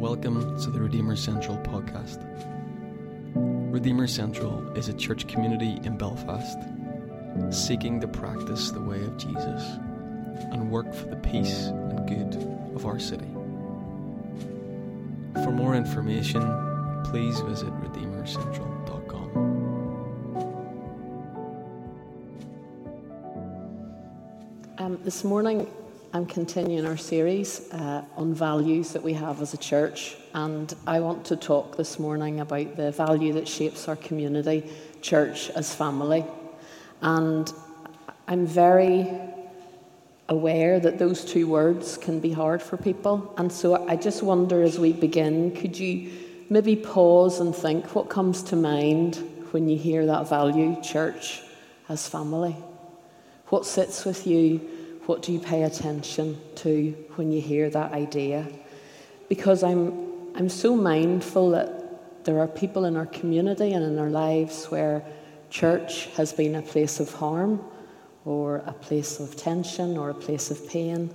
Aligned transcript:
Welcome 0.00 0.58
to 0.62 0.70
the 0.70 0.80
Redeemer 0.80 1.14
Central 1.14 1.58
podcast. 1.58 2.24
Redeemer 3.70 4.06
Central 4.06 4.66
is 4.70 4.88
a 4.88 4.94
church 4.94 5.28
community 5.28 5.78
in 5.84 5.98
Belfast 5.98 6.56
seeking 7.50 8.00
to 8.00 8.08
practice 8.08 8.70
the 8.70 8.80
way 8.80 9.02
of 9.02 9.18
Jesus 9.18 9.62
and 10.52 10.70
work 10.70 10.94
for 10.94 11.04
the 11.04 11.16
peace 11.16 11.66
and 11.66 12.08
good 12.08 12.34
of 12.74 12.86
our 12.86 12.98
city. 12.98 13.28
For 15.44 15.52
more 15.52 15.74
information, 15.74 16.40
please 17.04 17.38
visit 17.40 17.68
redeemercentral.com. 17.68 19.36
Um, 24.78 24.98
this 25.04 25.24
morning, 25.24 25.66
I'm 26.12 26.26
continuing 26.26 26.86
our 26.86 26.96
series 26.96 27.72
uh, 27.72 28.02
on 28.16 28.34
values 28.34 28.92
that 28.94 29.02
we 29.04 29.12
have 29.12 29.40
as 29.40 29.54
a 29.54 29.56
church, 29.56 30.16
and 30.34 30.74
I 30.84 30.98
want 30.98 31.24
to 31.26 31.36
talk 31.36 31.76
this 31.76 32.00
morning 32.00 32.40
about 32.40 32.76
the 32.76 32.90
value 32.90 33.32
that 33.34 33.46
shapes 33.46 33.86
our 33.86 33.94
community, 33.94 34.68
church 35.02 35.50
as 35.50 35.72
family. 35.72 36.24
And 37.00 37.52
I'm 38.26 38.44
very 38.44 39.08
aware 40.28 40.80
that 40.80 40.98
those 40.98 41.24
two 41.24 41.46
words 41.46 41.96
can 41.96 42.18
be 42.18 42.32
hard 42.32 42.60
for 42.60 42.76
people, 42.76 43.32
and 43.38 43.52
so 43.52 43.86
I 43.86 43.94
just 43.94 44.24
wonder 44.24 44.62
as 44.62 44.80
we 44.80 44.92
begin, 44.92 45.54
could 45.54 45.78
you 45.78 46.10
maybe 46.48 46.74
pause 46.74 47.38
and 47.38 47.54
think 47.54 47.94
what 47.94 48.08
comes 48.08 48.42
to 48.44 48.56
mind 48.56 49.14
when 49.52 49.68
you 49.68 49.78
hear 49.78 50.06
that 50.06 50.28
value, 50.28 50.74
church 50.82 51.40
as 51.88 52.08
family? 52.08 52.56
What 53.46 53.64
sits 53.64 54.04
with 54.04 54.26
you? 54.26 54.79
What 55.10 55.22
do 55.22 55.32
you 55.32 55.40
pay 55.40 55.64
attention 55.64 56.40
to 56.62 56.92
when 57.16 57.32
you 57.32 57.40
hear 57.40 57.68
that 57.68 57.90
idea? 57.90 58.46
Because 59.28 59.64
I'm, 59.64 60.36
I'm 60.36 60.48
so 60.48 60.76
mindful 60.76 61.50
that 61.50 62.24
there 62.24 62.38
are 62.38 62.46
people 62.46 62.84
in 62.84 62.96
our 62.96 63.06
community 63.06 63.72
and 63.72 63.84
in 63.84 63.98
our 63.98 64.08
lives 64.08 64.66
where 64.66 65.02
church 65.50 66.06
has 66.14 66.32
been 66.32 66.54
a 66.54 66.62
place 66.62 67.00
of 67.00 67.12
harm 67.12 67.60
or 68.24 68.58
a 68.66 68.72
place 68.72 69.18
of 69.18 69.34
tension 69.34 69.98
or 69.98 70.10
a 70.10 70.14
place 70.14 70.52
of 70.52 70.68
pain. 70.68 71.10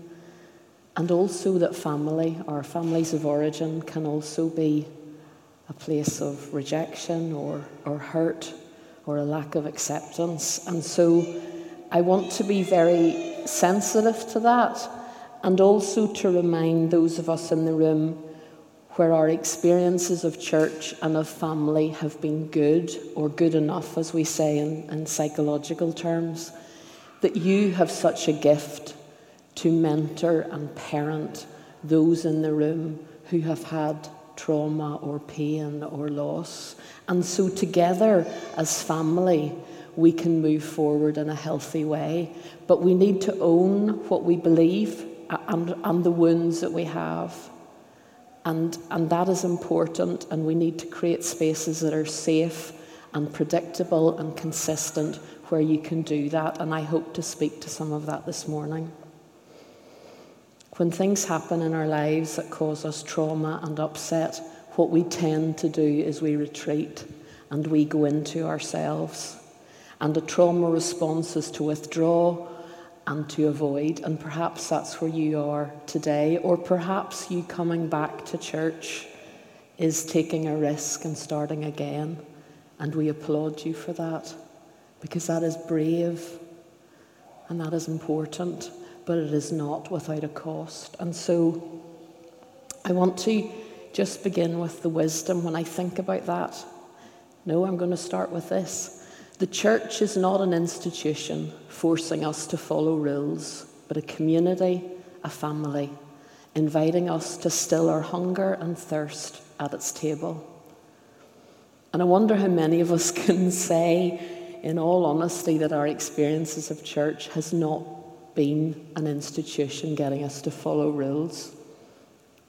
And 0.97 1.09
also 1.09 1.57
that 1.59 1.73
family 1.73 2.37
or 2.47 2.63
families 2.63 3.13
of 3.13 3.25
origin 3.25 3.81
can 3.81 4.05
also 4.05 4.49
be 4.49 4.87
a 5.69 5.73
place 5.73 6.19
of 6.19 6.53
rejection 6.53 7.31
or, 7.31 7.63
or 7.85 7.97
hurt 7.97 8.53
or 9.05 9.19
a 9.19 9.23
lack 9.23 9.55
of 9.55 9.65
acceptance. 9.65 10.67
And 10.67 10.83
so 10.83 11.41
I 11.93 12.01
want 12.01 12.33
to 12.33 12.43
be 12.43 12.61
very 12.61 13.34
sensitive 13.45 14.27
to 14.29 14.39
that 14.41 14.89
and 15.43 15.61
also 15.61 16.11
to 16.13 16.31
remind 16.31 16.91
those 16.91 17.19
of 17.19 17.29
us 17.29 17.51
in 17.51 17.65
the 17.65 17.73
room 17.73 18.13
where 18.91 19.13
our 19.13 19.29
experiences 19.29 20.23
of 20.23 20.39
church 20.39 20.93
and 21.01 21.17
of 21.17 21.27
family 21.27 21.89
have 21.89 22.19
been 22.21 22.47
good 22.47 22.89
or 23.15 23.27
good 23.27 23.53
enough, 23.53 23.97
as 23.97 24.13
we 24.13 24.23
say 24.23 24.57
in, 24.57 24.89
in 24.89 25.05
psychological 25.05 25.91
terms, 25.91 26.51
that 27.21 27.35
you 27.35 27.71
have 27.71 27.91
such 27.91 28.27
a 28.27 28.33
gift 28.33 28.95
to 29.55 29.71
mentor 29.71 30.41
and 30.51 30.73
parent 30.75 31.45
those 31.83 32.25
in 32.25 32.41
the 32.41 32.53
room 32.53 32.99
who 33.25 33.39
have 33.41 33.63
had 33.63 34.07
trauma 34.35 34.95
or 34.97 35.19
pain 35.19 35.83
or 35.83 36.09
loss. 36.09 36.75
And 37.07 37.23
so, 37.23 37.49
together 37.49 38.25
as 38.57 38.81
family, 38.81 39.53
we 39.97 40.11
can 40.11 40.41
move 40.41 40.63
forward 40.63 41.17
in 41.17 41.29
a 41.29 41.35
healthy 41.35 41.85
way. 41.85 42.33
But 42.67 42.81
we 42.81 42.93
need 42.93 43.21
to 43.21 43.39
own 43.39 44.07
what 44.09 44.23
we 44.23 44.35
believe 44.35 45.05
and, 45.29 45.75
and 45.83 46.03
the 46.03 46.11
wounds 46.11 46.61
that 46.61 46.71
we 46.71 46.83
have. 46.85 47.33
And, 48.45 48.77
and 48.91 49.09
that 49.09 49.27
is 49.27 49.43
important, 49.43 50.27
and 50.29 50.45
we 50.45 50.53
need 50.53 50.77
to 50.79 50.85
create 50.85 51.23
spaces 51.23 51.79
that 51.79 51.93
are 51.93 52.05
safe 52.05 52.73
and 53.13 53.33
predictable 53.33 54.19
and 54.19 54.37
consistent 54.37 55.15
where 55.49 55.61
you 55.61 55.79
can 55.79 56.03
do 56.03 56.29
that. 56.29 56.59
And 56.59 56.73
I 56.73 56.81
hope 56.81 57.13
to 57.15 57.23
speak 57.23 57.61
to 57.61 57.69
some 57.69 57.91
of 57.91 58.05
that 58.05 58.25
this 58.25 58.47
morning. 58.47 58.91
When 60.77 60.91
things 60.91 61.25
happen 61.25 61.61
in 61.61 61.73
our 61.73 61.87
lives 61.87 62.35
that 62.35 62.49
cause 62.51 62.83
us 62.83 63.01
trauma 63.01 63.61
and 63.63 63.79
upset, 63.79 64.41
what 64.73 64.89
we 64.89 65.03
tend 65.03 65.57
to 65.59 65.69
do 65.69 65.81
is 65.81 66.21
we 66.21 66.35
retreat 66.35 67.05
and 67.49 67.65
we 67.65 67.85
go 67.85 68.05
into 68.05 68.45
ourselves. 68.45 69.37
And 70.01 70.15
a 70.17 70.21
trauma 70.21 70.69
response 70.69 71.35
is 71.35 71.49
to 71.51 71.63
withdraw 71.63 72.47
and 73.07 73.29
to 73.29 73.47
avoid. 73.47 74.01
And 74.01 74.19
perhaps 74.19 74.69
that's 74.69 74.99
where 74.99 75.11
you 75.11 75.39
are 75.39 75.71
today. 75.87 76.37
Or 76.37 76.57
perhaps 76.57 77.31
you 77.31 77.43
coming 77.43 77.87
back 77.87 78.25
to 78.25 78.37
church 78.37 79.07
is 79.77 80.05
taking 80.05 80.47
a 80.47 80.55
risk 80.55 81.05
and 81.05 81.17
starting 81.17 81.65
again. 81.65 82.17
And 82.79 82.93
we 82.93 83.09
applaud 83.09 83.63
you 83.63 83.73
for 83.73 83.93
that 83.93 84.33
because 85.01 85.27
that 85.27 85.43
is 85.43 85.55
brave 85.55 86.39
and 87.47 87.61
that 87.61 87.73
is 87.73 87.87
important, 87.87 88.71
but 89.05 89.17
it 89.17 89.33
is 89.33 89.51
not 89.51 89.91
without 89.91 90.23
a 90.23 90.29
cost. 90.29 90.95
And 90.99 91.15
so 91.15 91.81
I 92.83 92.91
want 92.91 93.17
to 93.19 93.49
just 93.93 94.23
begin 94.23 94.59
with 94.59 94.81
the 94.81 94.89
wisdom 94.89 95.43
when 95.43 95.55
I 95.55 95.63
think 95.63 95.99
about 95.99 96.25
that. 96.25 96.65
No, 97.45 97.65
I'm 97.65 97.77
going 97.77 97.91
to 97.91 97.97
start 97.97 98.31
with 98.31 98.49
this. 98.49 99.04
The 99.37 99.47
church 99.47 100.01
is 100.01 100.15
not 100.15 100.39
an 100.39 100.53
institution 100.53 101.51
forcing 101.67 102.23
us 102.23 102.47
to 102.47 102.57
follow 102.57 102.95
rules, 102.95 103.65
but 103.89 103.97
a 103.97 104.01
community, 104.01 104.81
a 105.25 105.29
family, 105.29 105.89
inviting 106.55 107.09
us 107.09 107.35
to 107.37 107.49
still 107.49 107.89
our 107.89 107.99
hunger 107.99 108.53
and 108.53 108.77
thirst 108.77 109.41
at 109.59 109.73
its 109.73 109.91
table. 109.91 110.49
And 111.91 112.01
I 112.01 112.05
wonder 112.05 112.35
how 112.35 112.47
many 112.47 112.79
of 112.79 112.93
us 112.93 113.11
can 113.25 113.51
say, 113.51 114.59
in 114.63 114.79
all 114.79 115.05
honesty, 115.05 115.57
that 115.57 115.73
our 115.73 115.87
experiences 115.87 116.71
of 116.71 116.85
church 116.85 117.27
has 117.29 117.51
not 117.51 118.35
been 118.35 118.87
an 118.95 119.05
institution 119.05 119.95
getting 119.95 120.23
us 120.23 120.41
to 120.43 120.51
follow 120.51 120.91
rules. 120.91 121.53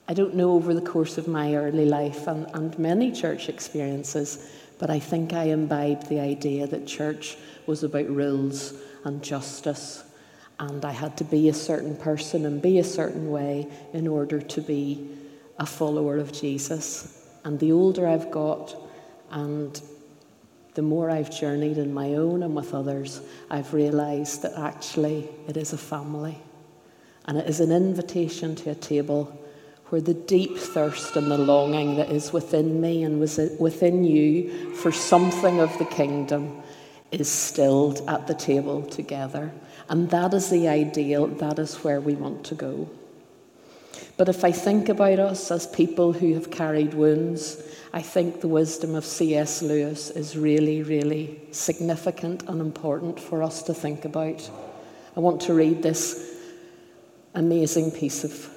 I 0.07 0.13
don't 0.13 0.35
know 0.35 0.51
over 0.51 0.73
the 0.73 0.81
course 0.81 1.17
of 1.17 1.27
my 1.27 1.55
early 1.55 1.85
life 1.85 2.27
and, 2.27 2.47
and 2.53 2.79
many 2.79 3.11
church 3.11 3.49
experiences 3.49 4.49
but 4.79 4.89
I 4.89 4.99
think 4.99 5.33
I 5.33 5.45
imbibed 5.45 6.07
the 6.07 6.19
idea 6.19 6.67
that 6.67 6.87
church 6.87 7.37
was 7.65 7.83
about 7.83 8.09
rules 8.09 8.73
and 9.03 9.23
justice, 9.23 10.03
and 10.59 10.83
I 10.83 10.91
had 10.91 11.17
to 11.17 11.23
be 11.23 11.49
a 11.49 11.53
certain 11.53 11.95
person 11.95 12.45
and 12.45 12.61
be 12.61 12.79
a 12.79 12.83
certain 12.83 13.29
way 13.29 13.67
in 13.93 14.07
order 14.07 14.41
to 14.41 14.61
be 14.61 15.09
a 15.59 15.65
follower 15.65 16.17
of 16.17 16.31
Jesus. 16.31 17.29
And 17.43 17.59
the 17.59 17.71
older 17.71 18.07
I've 18.07 18.31
got, 18.31 18.75
and 19.31 19.79
the 20.73 20.81
more 20.81 21.09
I've 21.09 21.31
journeyed 21.31 21.77
in 21.77 21.93
my 21.93 22.13
own 22.13 22.43
and 22.43 22.55
with 22.55 22.73
others, 22.73 23.21
I've 23.49 23.73
realized 23.73 24.43
that 24.43 24.57
actually 24.57 25.27
it 25.47 25.57
is 25.57 25.73
a 25.73 25.77
family. 25.77 26.37
And 27.25 27.37
it 27.37 27.47
is 27.47 27.59
an 27.59 27.71
invitation 27.71 28.55
to 28.57 28.69
a 28.69 28.75
table 28.75 29.37
where 29.89 30.01
the 30.01 30.13
deep 30.13 30.57
thirst 30.57 31.15
and 31.15 31.31
the 31.31 31.37
longing 31.37 31.95
that 31.95 32.11
is 32.11 32.33
within 32.33 32.81
me 32.81 33.03
and 33.03 33.19
was 33.19 33.39
within 33.59 34.03
you 34.03 34.73
for 34.75 34.91
something 34.91 35.59
of 35.59 35.75
the 35.77 35.85
kingdom 35.85 36.61
is 37.11 37.29
stilled 37.29 38.01
at 38.07 38.27
the 38.27 38.33
table 38.33 38.83
together. 38.83 39.51
And 39.89 40.09
that 40.09 40.33
is 40.33 40.49
the 40.49 40.67
ideal, 40.67 41.27
that 41.27 41.57
is 41.59 41.75
where 41.75 42.01
we 42.01 42.15
want 42.15 42.43
to 42.45 42.55
go. 42.55 42.89
But 44.17 44.29
if 44.29 44.43
I 44.43 44.51
think 44.51 44.89
about 44.89 45.19
us 45.19 45.51
as 45.51 45.67
people 45.67 46.11
who 46.11 46.33
have 46.33 46.51
carried 46.51 46.93
wounds, 46.93 47.61
I 47.93 48.01
think 48.01 48.41
the 48.41 48.47
wisdom 48.47 48.95
of 48.95 49.05
C.S. 49.05 49.61
Lewis 49.61 50.09
is 50.09 50.35
really, 50.35 50.83
really 50.83 51.39
significant 51.51 52.43
and 52.49 52.59
important 52.59 53.19
for 53.19 53.41
us 53.41 53.63
to 53.63 53.73
think 53.73 54.03
about. 54.03 54.49
I 55.15 55.19
want 55.19 55.41
to 55.41 55.53
read 55.53 55.81
this 55.81 56.35
amazing 57.33 57.91
piece 57.91 58.23
of 58.23 58.56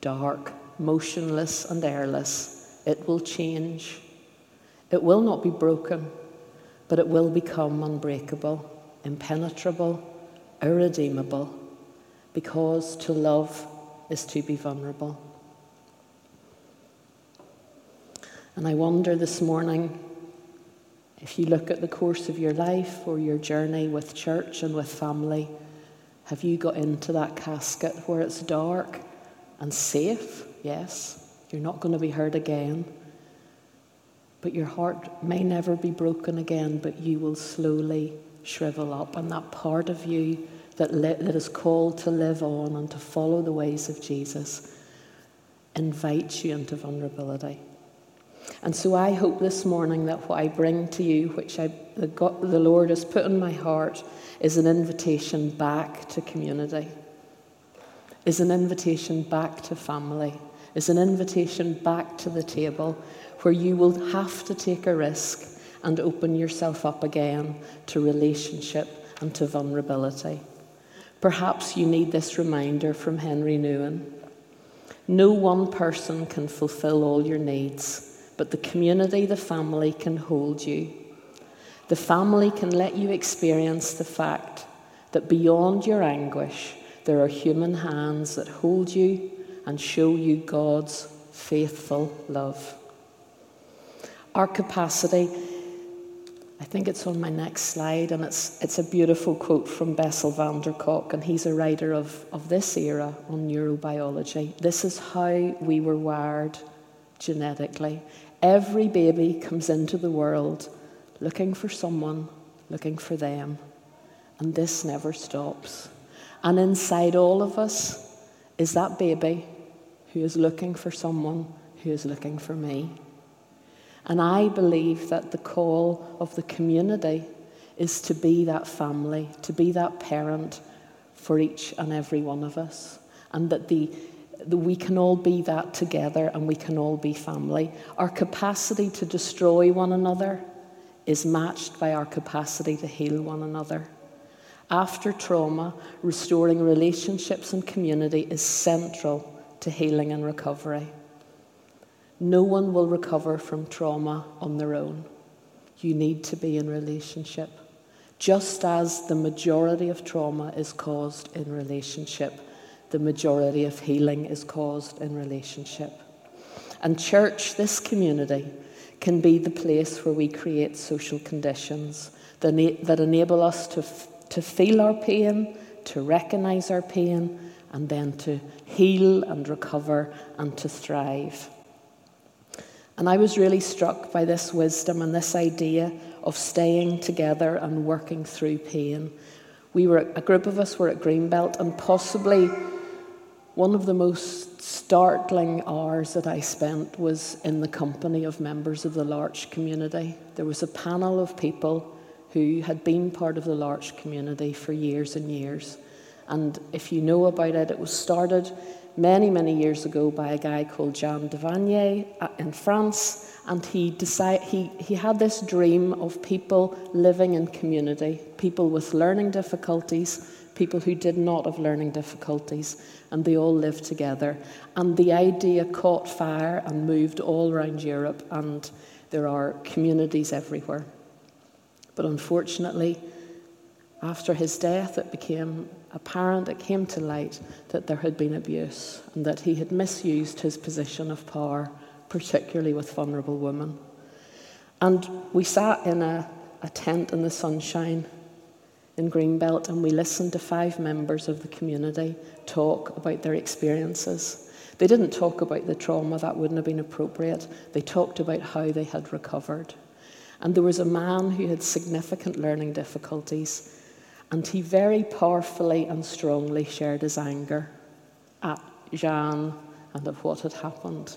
dark, 0.00 0.52
motionless, 0.78 1.64
and 1.64 1.84
airless, 1.84 2.80
it 2.86 3.06
will 3.06 3.20
change. 3.20 4.00
It 4.90 5.02
will 5.02 5.20
not 5.20 5.42
be 5.42 5.50
broken, 5.50 6.10
but 6.88 6.98
it 6.98 7.08
will 7.08 7.30
become 7.30 7.82
unbreakable, 7.82 8.70
impenetrable, 9.04 10.02
irredeemable, 10.62 11.54
because 12.32 12.96
to 12.96 13.12
love 13.12 13.66
is 14.10 14.24
to 14.26 14.42
be 14.42 14.56
vulnerable. 14.56 15.20
And 18.56 18.66
I 18.66 18.74
wonder 18.74 19.14
this 19.14 19.40
morning 19.40 19.98
if 21.20 21.38
you 21.38 21.46
look 21.46 21.70
at 21.70 21.80
the 21.80 21.88
course 21.88 22.28
of 22.28 22.38
your 22.38 22.52
life 22.52 23.06
or 23.06 23.18
your 23.18 23.38
journey 23.38 23.88
with 23.88 24.14
church 24.14 24.62
and 24.62 24.74
with 24.74 24.88
family, 24.90 25.48
have 26.24 26.44
you 26.44 26.56
got 26.56 26.76
into 26.76 27.12
that 27.12 27.36
casket 27.36 27.94
where 28.06 28.20
it's 28.20 28.40
dark 28.40 29.00
and 29.60 29.72
safe? 29.72 30.44
Yes, 30.62 31.34
you're 31.50 31.62
not 31.62 31.80
going 31.80 31.92
to 31.92 31.98
be 31.98 32.10
hurt 32.10 32.34
again. 32.34 32.84
But 34.40 34.54
your 34.54 34.66
heart 34.66 35.22
may 35.22 35.42
never 35.42 35.74
be 35.74 35.90
broken 35.90 36.38
again, 36.38 36.78
but 36.78 37.00
you 37.00 37.18
will 37.18 37.34
slowly 37.34 38.12
shrivel 38.44 38.94
up. 38.94 39.16
And 39.16 39.30
that 39.30 39.50
part 39.50 39.88
of 39.88 40.06
you 40.06 40.48
that, 40.76 40.94
li- 40.94 41.16
that 41.18 41.34
is 41.34 41.48
called 41.48 41.98
to 41.98 42.10
live 42.10 42.42
on 42.42 42.76
and 42.76 42.90
to 42.90 42.98
follow 42.98 43.42
the 43.42 43.52
ways 43.52 43.88
of 43.88 44.00
Jesus 44.00 44.76
invites 45.74 46.44
you 46.44 46.54
into 46.54 46.76
vulnerability. 46.76 47.60
And 48.62 48.74
so 48.74 48.94
I 48.94 49.12
hope 49.12 49.40
this 49.40 49.64
morning 49.64 50.06
that 50.06 50.28
what 50.28 50.38
I 50.38 50.48
bring 50.48 50.88
to 50.88 51.02
you, 51.02 51.28
which 51.28 51.58
I, 51.58 51.72
the, 51.96 52.06
God, 52.06 52.40
the 52.40 52.58
Lord 52.58 52.90
has 52.90 53.04
put 53.04 53.26
in 53.26 53.38
my 53.38 53.52
heart, 53.52 54.02
is 54.40 54.56
an 54.56 54.66
invitation 54.66 55.50
back 55.50 56.08
to 56.10 56.20
community, 56.22 56.88
is 58.28 58.40
an 58.40 58.50
invitation 58.50 59.22
back 59.22 59.62
to 59.62 59.74
family, 59.74 60.34
is 60.74 60.90
an 60.90 60.98
invitation 60.98 61.72
back 61.72 62.18
to 62.18 62.28
the 62.28 62.42
table 62.42 62.92
where 63.40 63.52
you 63.52 63.74
will 63.74 63.98
have 64.10 64.44
to 64.44 64.54
take 64.54 64.86
a 64.86 64.94
risk 64.94 65.58
and 65.82 65.98
open 65.98 66.36
yourself 66.36 66.84
up 66.84 67.02
again 67.02 67.58
to 67.86 68.04
relationship 68.04 68.86
and 69.22 69.34
to 69.34 69.46
vulnerability. 69.46 70.38
Perhaps 71.22 71.74
you 71.74 71.86
need 71.86 72.12
this 72.12 72.36
reminder 72.36 72.92
from 72.92 73.16
Henri 73.16 73.56
Nouwen. 73.56 74.12
No 75.08 75.32
one 75.32 75.72
person 75.72 76.26
can 76.26 76.48
fulfill 76.48 77.04
all 77.04 77.26
your 77.26 77.38
needs, 77.38 78.30
but 78.36 78.50
the 78.50 78.58
community, 78.58 79.24
the 79.24 79.38
family, 79.38 79.94
can 79.94 80.18
hold 80.18 80.62
you. 80.62 80.92
The 81.88 81.96
family 81.96 82.50
can 82.50 82.72
let 82.72 82.94
you 82.94 83.08
experience 83.08 83.94
the 83.94 84.04
fact 84.04 84.66
that 85.12 85.30
beyond 85.30 85.86
your 85.86 86.02
anguish, 86.02 86.74
there 87.08 87.22
are 87.22 87.26
human 87.26 87.72
hands 87.72 88.34
that 88.34 88.46
hold 88.46 88.94
you 88.94 89.30
and 89.64 89.80
show 89.80 90.14
you 90.14 90.36
God's 90.36 91.08
faithful 91.32 92.14
love. 92.28 92.74
Our 94.34 94.46
capacity, 94.46 95.30
I 96.60 96.64
think 96.64 96.86
it's 96.86 97.06
on 97.06 97.18
my 97.18 97.30
next 97.30 97.62
slide, 97.62 98.12
and 98.12 98.22
it's, 98.22 98.62
it's 98.62 98.78
a 98.78 98.84
beautiful 98.84 99.34
quote 99.34 99.66
from 99.66 99.94
Bessel 99.94 100.32
van 100.32 100.60
der 100.60 100.74
Kolk, 100.74 101.14
and 101.14 101.24
he's 101.24 101.46
a 101.46 101.54
writer 101.54 101.94
of, 101.94 102.26
of 102.30 102.50
this 102.50 102.76
era 102.76 103.14
on 103.30 103.48
neurobiology. 103.48 104.54
This 104.58 104.84
is 104.84 104.98
how 104.98 105.56
we 105.62 105.80
were 105.80 105.96
wired 105.96 106.58
genetically. 107.18 108.02
Every 108.42 108.86
baby 108.86 109.40
comes 109.40 109.70
into 109.70 109.96
the 109.96 110.10
world 110.10 110.68
looking 111.20 111.54
for 111.54 111.70
someone, 111.70 112.28
looking 112.68 112.98
for 112.98 113.16
them, 113.16 113.56
and 114.40 114.54
this 114.54 114.84
never 114.84 115.14
stops. 115.14 115.88
And 116.42 116.58
inside 116.58 117.16
all 117.16 117.42
of 117.42 117.58
us 117.58 118.16
is 118.58 118.72
that 118.72 118.98
baby 118.98 119.46
who 120.12 120.20
is 120.20 120.36
looking 120.36 120.74
for 120.74 120.90
someone 120.90 121.52
who 121.82 121.90
is 121.90 122.04
looking 122.04 122.38
for 122.38 122.54
me. 122.54 122.90
And 124.06 124.20
I 124.20 124.48
believe 124.48 125.10
that 125.10 125.30
the 125.30 125.38
call 125.38 126.16
of 126.18 126.34
the 126.34 126.42
community 126.42 127.24
is 127.76 128.00
to 128.02 128.14
be 128.14 128.44
that 128.44 128.66
family, 128.66 129.28
to 129.42 129.52
be 129.52 129.72
that 129.72 130.00
parent 130.00 130.60
for 131.14 131.38
each 131.38 131.74
and 131.78 131.92
every 131.92 132.22
one 132.22 132.42
of 132.42 132.56
us. 132.56 132.98
And 133.32 133.50
that 133.50 133.68
the, 133.68 133.90
the, 134.46 134.56
we 134.56 134.76
can 134.76 134.96
all 134.96 135.16
be 135.16 135.42
that 135.42 135.74
together 135.74 136.30
and 136.32 136.48
we 136.48 136.56
can 136.56 136.78
all 136.78 136.96
be 136.96 137.12
family. 137.12 137.70
Our 137.98 138.08
capacity 138.08 138.88
to 138.90 139.04
destroy 139.04 139.72
one 139.72 139.92
another 139.92 140.42
is 141.04 141.26
matched 141.26 141.78
by 141.78 141.92
our 141.92 142.06
capacity 142.06 142.76
to 142.78 142.86
heal 142.86 143.22
one 143.22 143.42
another. 143.42 143.88
After 144.70 145.12
trauma, 145.12 145.74
restoring 146.02 146.60
relationships 146.60 147.52
and 147.52 147.66
community 147.66 148.20
is 148.30 148.42
central 148.42 149.42
to 149.60 149.70
healing 149.70 150.12
and 150.12 150.24
recovery. 150.24 150.88
No 152.20 152.42
one 152.42 152.72
will 152.72 152.86
recover 152.86 153.38
from 153.38 153.66
trauma 153.66 154.26
on 154.40 154.58
their 154.58 154.74
own. 154.74 155.04
You 155.78 155.94
need 155.94 156.24
to 156.24 156.36
be 156.36 156.58
in 156.58 156.68
relationship. 156.68 157.50
Just 158.18 158.64
as 158.64 159.06
the 159.06 159.14
majority 159.14 159.88
of 159.88 160.04
trauma 160.04 160.48
is 160.56 160.72
caused 160.72 161.34
in 161.36 161.50
relationship, 161.50 162.40
the 162.90 162.98
majority 162.98 163.64
of 163.64 163.78
healing 163.78 164.26
is 164.26 164.42
caused 164.44 165.00
in 165.00 165.14
relationship. 165.14 165.92
And 166.82 166.98
church, 166.98 167.54
this 167.54 167.80
community, 167.80 168.50
can 169.00 169.20
be 169.20 169.38
the 169.38 169.50
place 169.50 170.04
where 170.04 170.14
we 170.14 170.26
create 170.28 170.76
social 170.76 171.20
conditions 171.20 172.10
that, 172.40 173.00
enable 173.00 173.42
us 173.42 173.68
to, 173.68 173.84
to 174.30 174.42
feel 174.42 174.80
our 174.80 174.94
pain, 174.94 175.56
to 175.86 176.02
recognize 176.02 176.70
our 176.70 176.82
pain, 176.82 177.38
and 177.72 177.88
then 177.88 178.12
to 178.18 178.40
heal 178.64 179.22
and 179.24 179.48
recover 179.48 180.12
and 180.38 180.56
to 180.58 180.68
thrive. 180.68 181.48
And 182.96 183.08
I 183.08 183.16
was 183.16 183.38
really 183.38 183.60
struck 183.60 184.12
by 184.12 184.24
this 184.24 184.52
wisdom 184.52 185.02
and 185.02 185.14
this 185.14 185.34
idea 185.34 185.92
of 186.24 186.36
staying 186.36 187.00
together 187.00 187.56
and 187.56 187.84
working 187.84 188.24
through 188.24 188.58
pain. 188.58 189.12
We 189.72 189.86
were, 189.86 189.98
a 189.98 190.20
group 190.20 190.46
of 190.46 190.58
us 190.58 190.78
were 190.78 190.88
at 190.88 190.98
Greenbelt, 190.98 191.60
and 191.60 191.76
possibly 191.78 192.48
one 193.54 193.74
of 193.74 193.86
the 193.86 193.94
most 193.94 194.60
startling 194.62 195.62
hours 195.66 196.14
that 196.14 196.26
I 196.26 196.40
spent 196.40 196.98
was 196.98 197.38
in 197.44 197.60
the 197.60 197.68
company 197.68 198.24
of 198.24 198.40
members 198.40 198.84
of 198.84 198.94
the 198.94 199.04
L'Arche 199.04 199.50
community. 199.50 200.16
There 200.34 200.44
was 200.44 200.62
a 200.62 200.68
panel 200.68 201.20
of 201.20 201.36
people 201.36 201.97
who 202.32 202.60
had 202.60 202.84
been 202.84 203.10
part 203.10 203.38
of 203.38 203.44
the 203.44 203.54
L'Arche 203.54 203.96
community 203.96 204.52
for 204.52 204.72
years 204.72 205.16
and 205.16 205.30
years. 205.30 205.78
And 206.28 206.58
if 206.72 206.92
you 206.92 207.00
know 207.00 207.26
about 207.26 207.54
it, 207.54 207.70
it 207.70 207.78
was 207.78 207.92
started 207.92 208.50
many, 208.96 209.30
many 209.30 209.56
years 209.58 209.86
ago 209.86 210.10
by 210.10 210.32
a 210.32 210.38
guy 210.38 210.64
called 210.64 210.94
Jean 210.94 211.28
Devanier 211.28 212.06
uh, 212.20 212.28
in 212.38 212.52
France. 212.52 213.34
And 213.46 213.64
he, 213.64 213.90
decide, 213.90 214.42
he, 214.42 214.70
he 214.78 214.94
had 214.94 215.18
this 215.18 215.40
dream 215.40 215.94
of 215.94 216.20
people 216.22 216.78
living 216.92 217.34
in 217.34 217.46
community, 217.46 218.20
people 218.36 218.68
with 218.68 218.92
learning 218.92 219.30
difficulties, 219.30 220.34
people 220.54 220.80
who 220.80 220.94
did 220.94 221.16
not 221.16 221.46
have 221.46 221.58
learning 221.58 221.92
difficulties, 221.92 222.82
and 223.10 223.24
they 223.24 223.38
all 223.38 223.54
lived 223.54 223.84
together. 223.84 224.36
And 224.76 224.96
the 224.96 225.14
idea 225.14 225.64
caught 225.64 226.06
fire 226.06 226.62
and 226.66 226.86
moved 226.86 227.20
all 227.20 227.50
around 227.50 227.82
Europe, 227.82 228.26
and 228.30 228.70
there 229.10 229.28
are 229.28 229.54
communities 229.64 230.32
everywhere. 230.32 230.84
But 231.98 232.06
unfortunately, 232.06 232.96
after 234.02 234.32
his 234.32 234.56
death, 234.56 234.98
it 234.98 235.10
became 235.10 235.68
apparent, 235.90 236.48
it 236.48 236.60
came 236.60 236.86
to 236.86 237.00
light 237.00 237.40
that 237.70 237.88
there 237.88 237.96
had 237.96 238.16
been 238.16 238.34
abuse 238.34 239.02
and 239.16 239.24
that 239.24 239.40
he 239.40 239.56
had 239.56 239.72
misused 239.72 240.38
his 240.38 240.56
position 240.56 241.10
of 241.10 241.26
power, 241.26 241.72
particularly 242.08 242.72
with 242.72 242.92
vulnerable 242.92 243.36
women. 243.36 243.76
And 244.80 245.10
we 245.32 245.42
sat 245.42 245.84
in 245.86 246.02
a, 246.02 246.30
a 246.62 246.68
tent 246.68 247.12
in 247.12 247.22
the 247.22 247.30
sunshine 247.30 248.06
in 248.96 249.10
Greenbelt 249.10 249.68
and 249.68 249.82
we 249.82 249.90
listened 249.90 250.34
to 250.34 250.38
five 250.38 250.78
members 250.78 251.26
of 251.26 251.42
the 251.42 251.48
community 251.48 252.14
talk 252.46 252.96
about 252.96 253.24
their 253.24 253.34
experiences. 253.34 254.52
They 254.78 254.86
didn't 254.86 255.10
talk 255.10 255.40
about 255.40 255.66
the 255.66 255.74
trauma, 255.74 256.20
that 256.20 256.36
wouldn't 256.36 256.58
have 256.58 256.64
been 256.64 256.78
appropriate. 256.78 257.48
They 257.72 257.80
talked 257.80 258.20
about 258.20 258.40
how 258.40 258.70
they 258.70 258.84
had 258.84 259.12
recovered. 259.12 259.74
And 260.40 260.54
there 260.54 260.62
was 260.62 260.78
a 260.78 260.84
man 260.84 261.30
who 261.30 261.48
had 261.48 261.62
significant 261.62 262.36
learning 262.36 262.72
difficulties 262.72 263.74
and 264.30 264.46
he 264.46 264.60
very 264.60 265.04
powerfully 265.04 265.86
and 265.86 266.04
strongly 266.04 266.64
shared 266.64 267.02
his 267.02 267.16
anger 267.16 267.70
at 268.42 268.60
Jean 268.92 269.54
and 269.94 270.06
of 270.06 270.22
what 270.22 270.40
had 270.40 270.52
happened. 270.52 271.16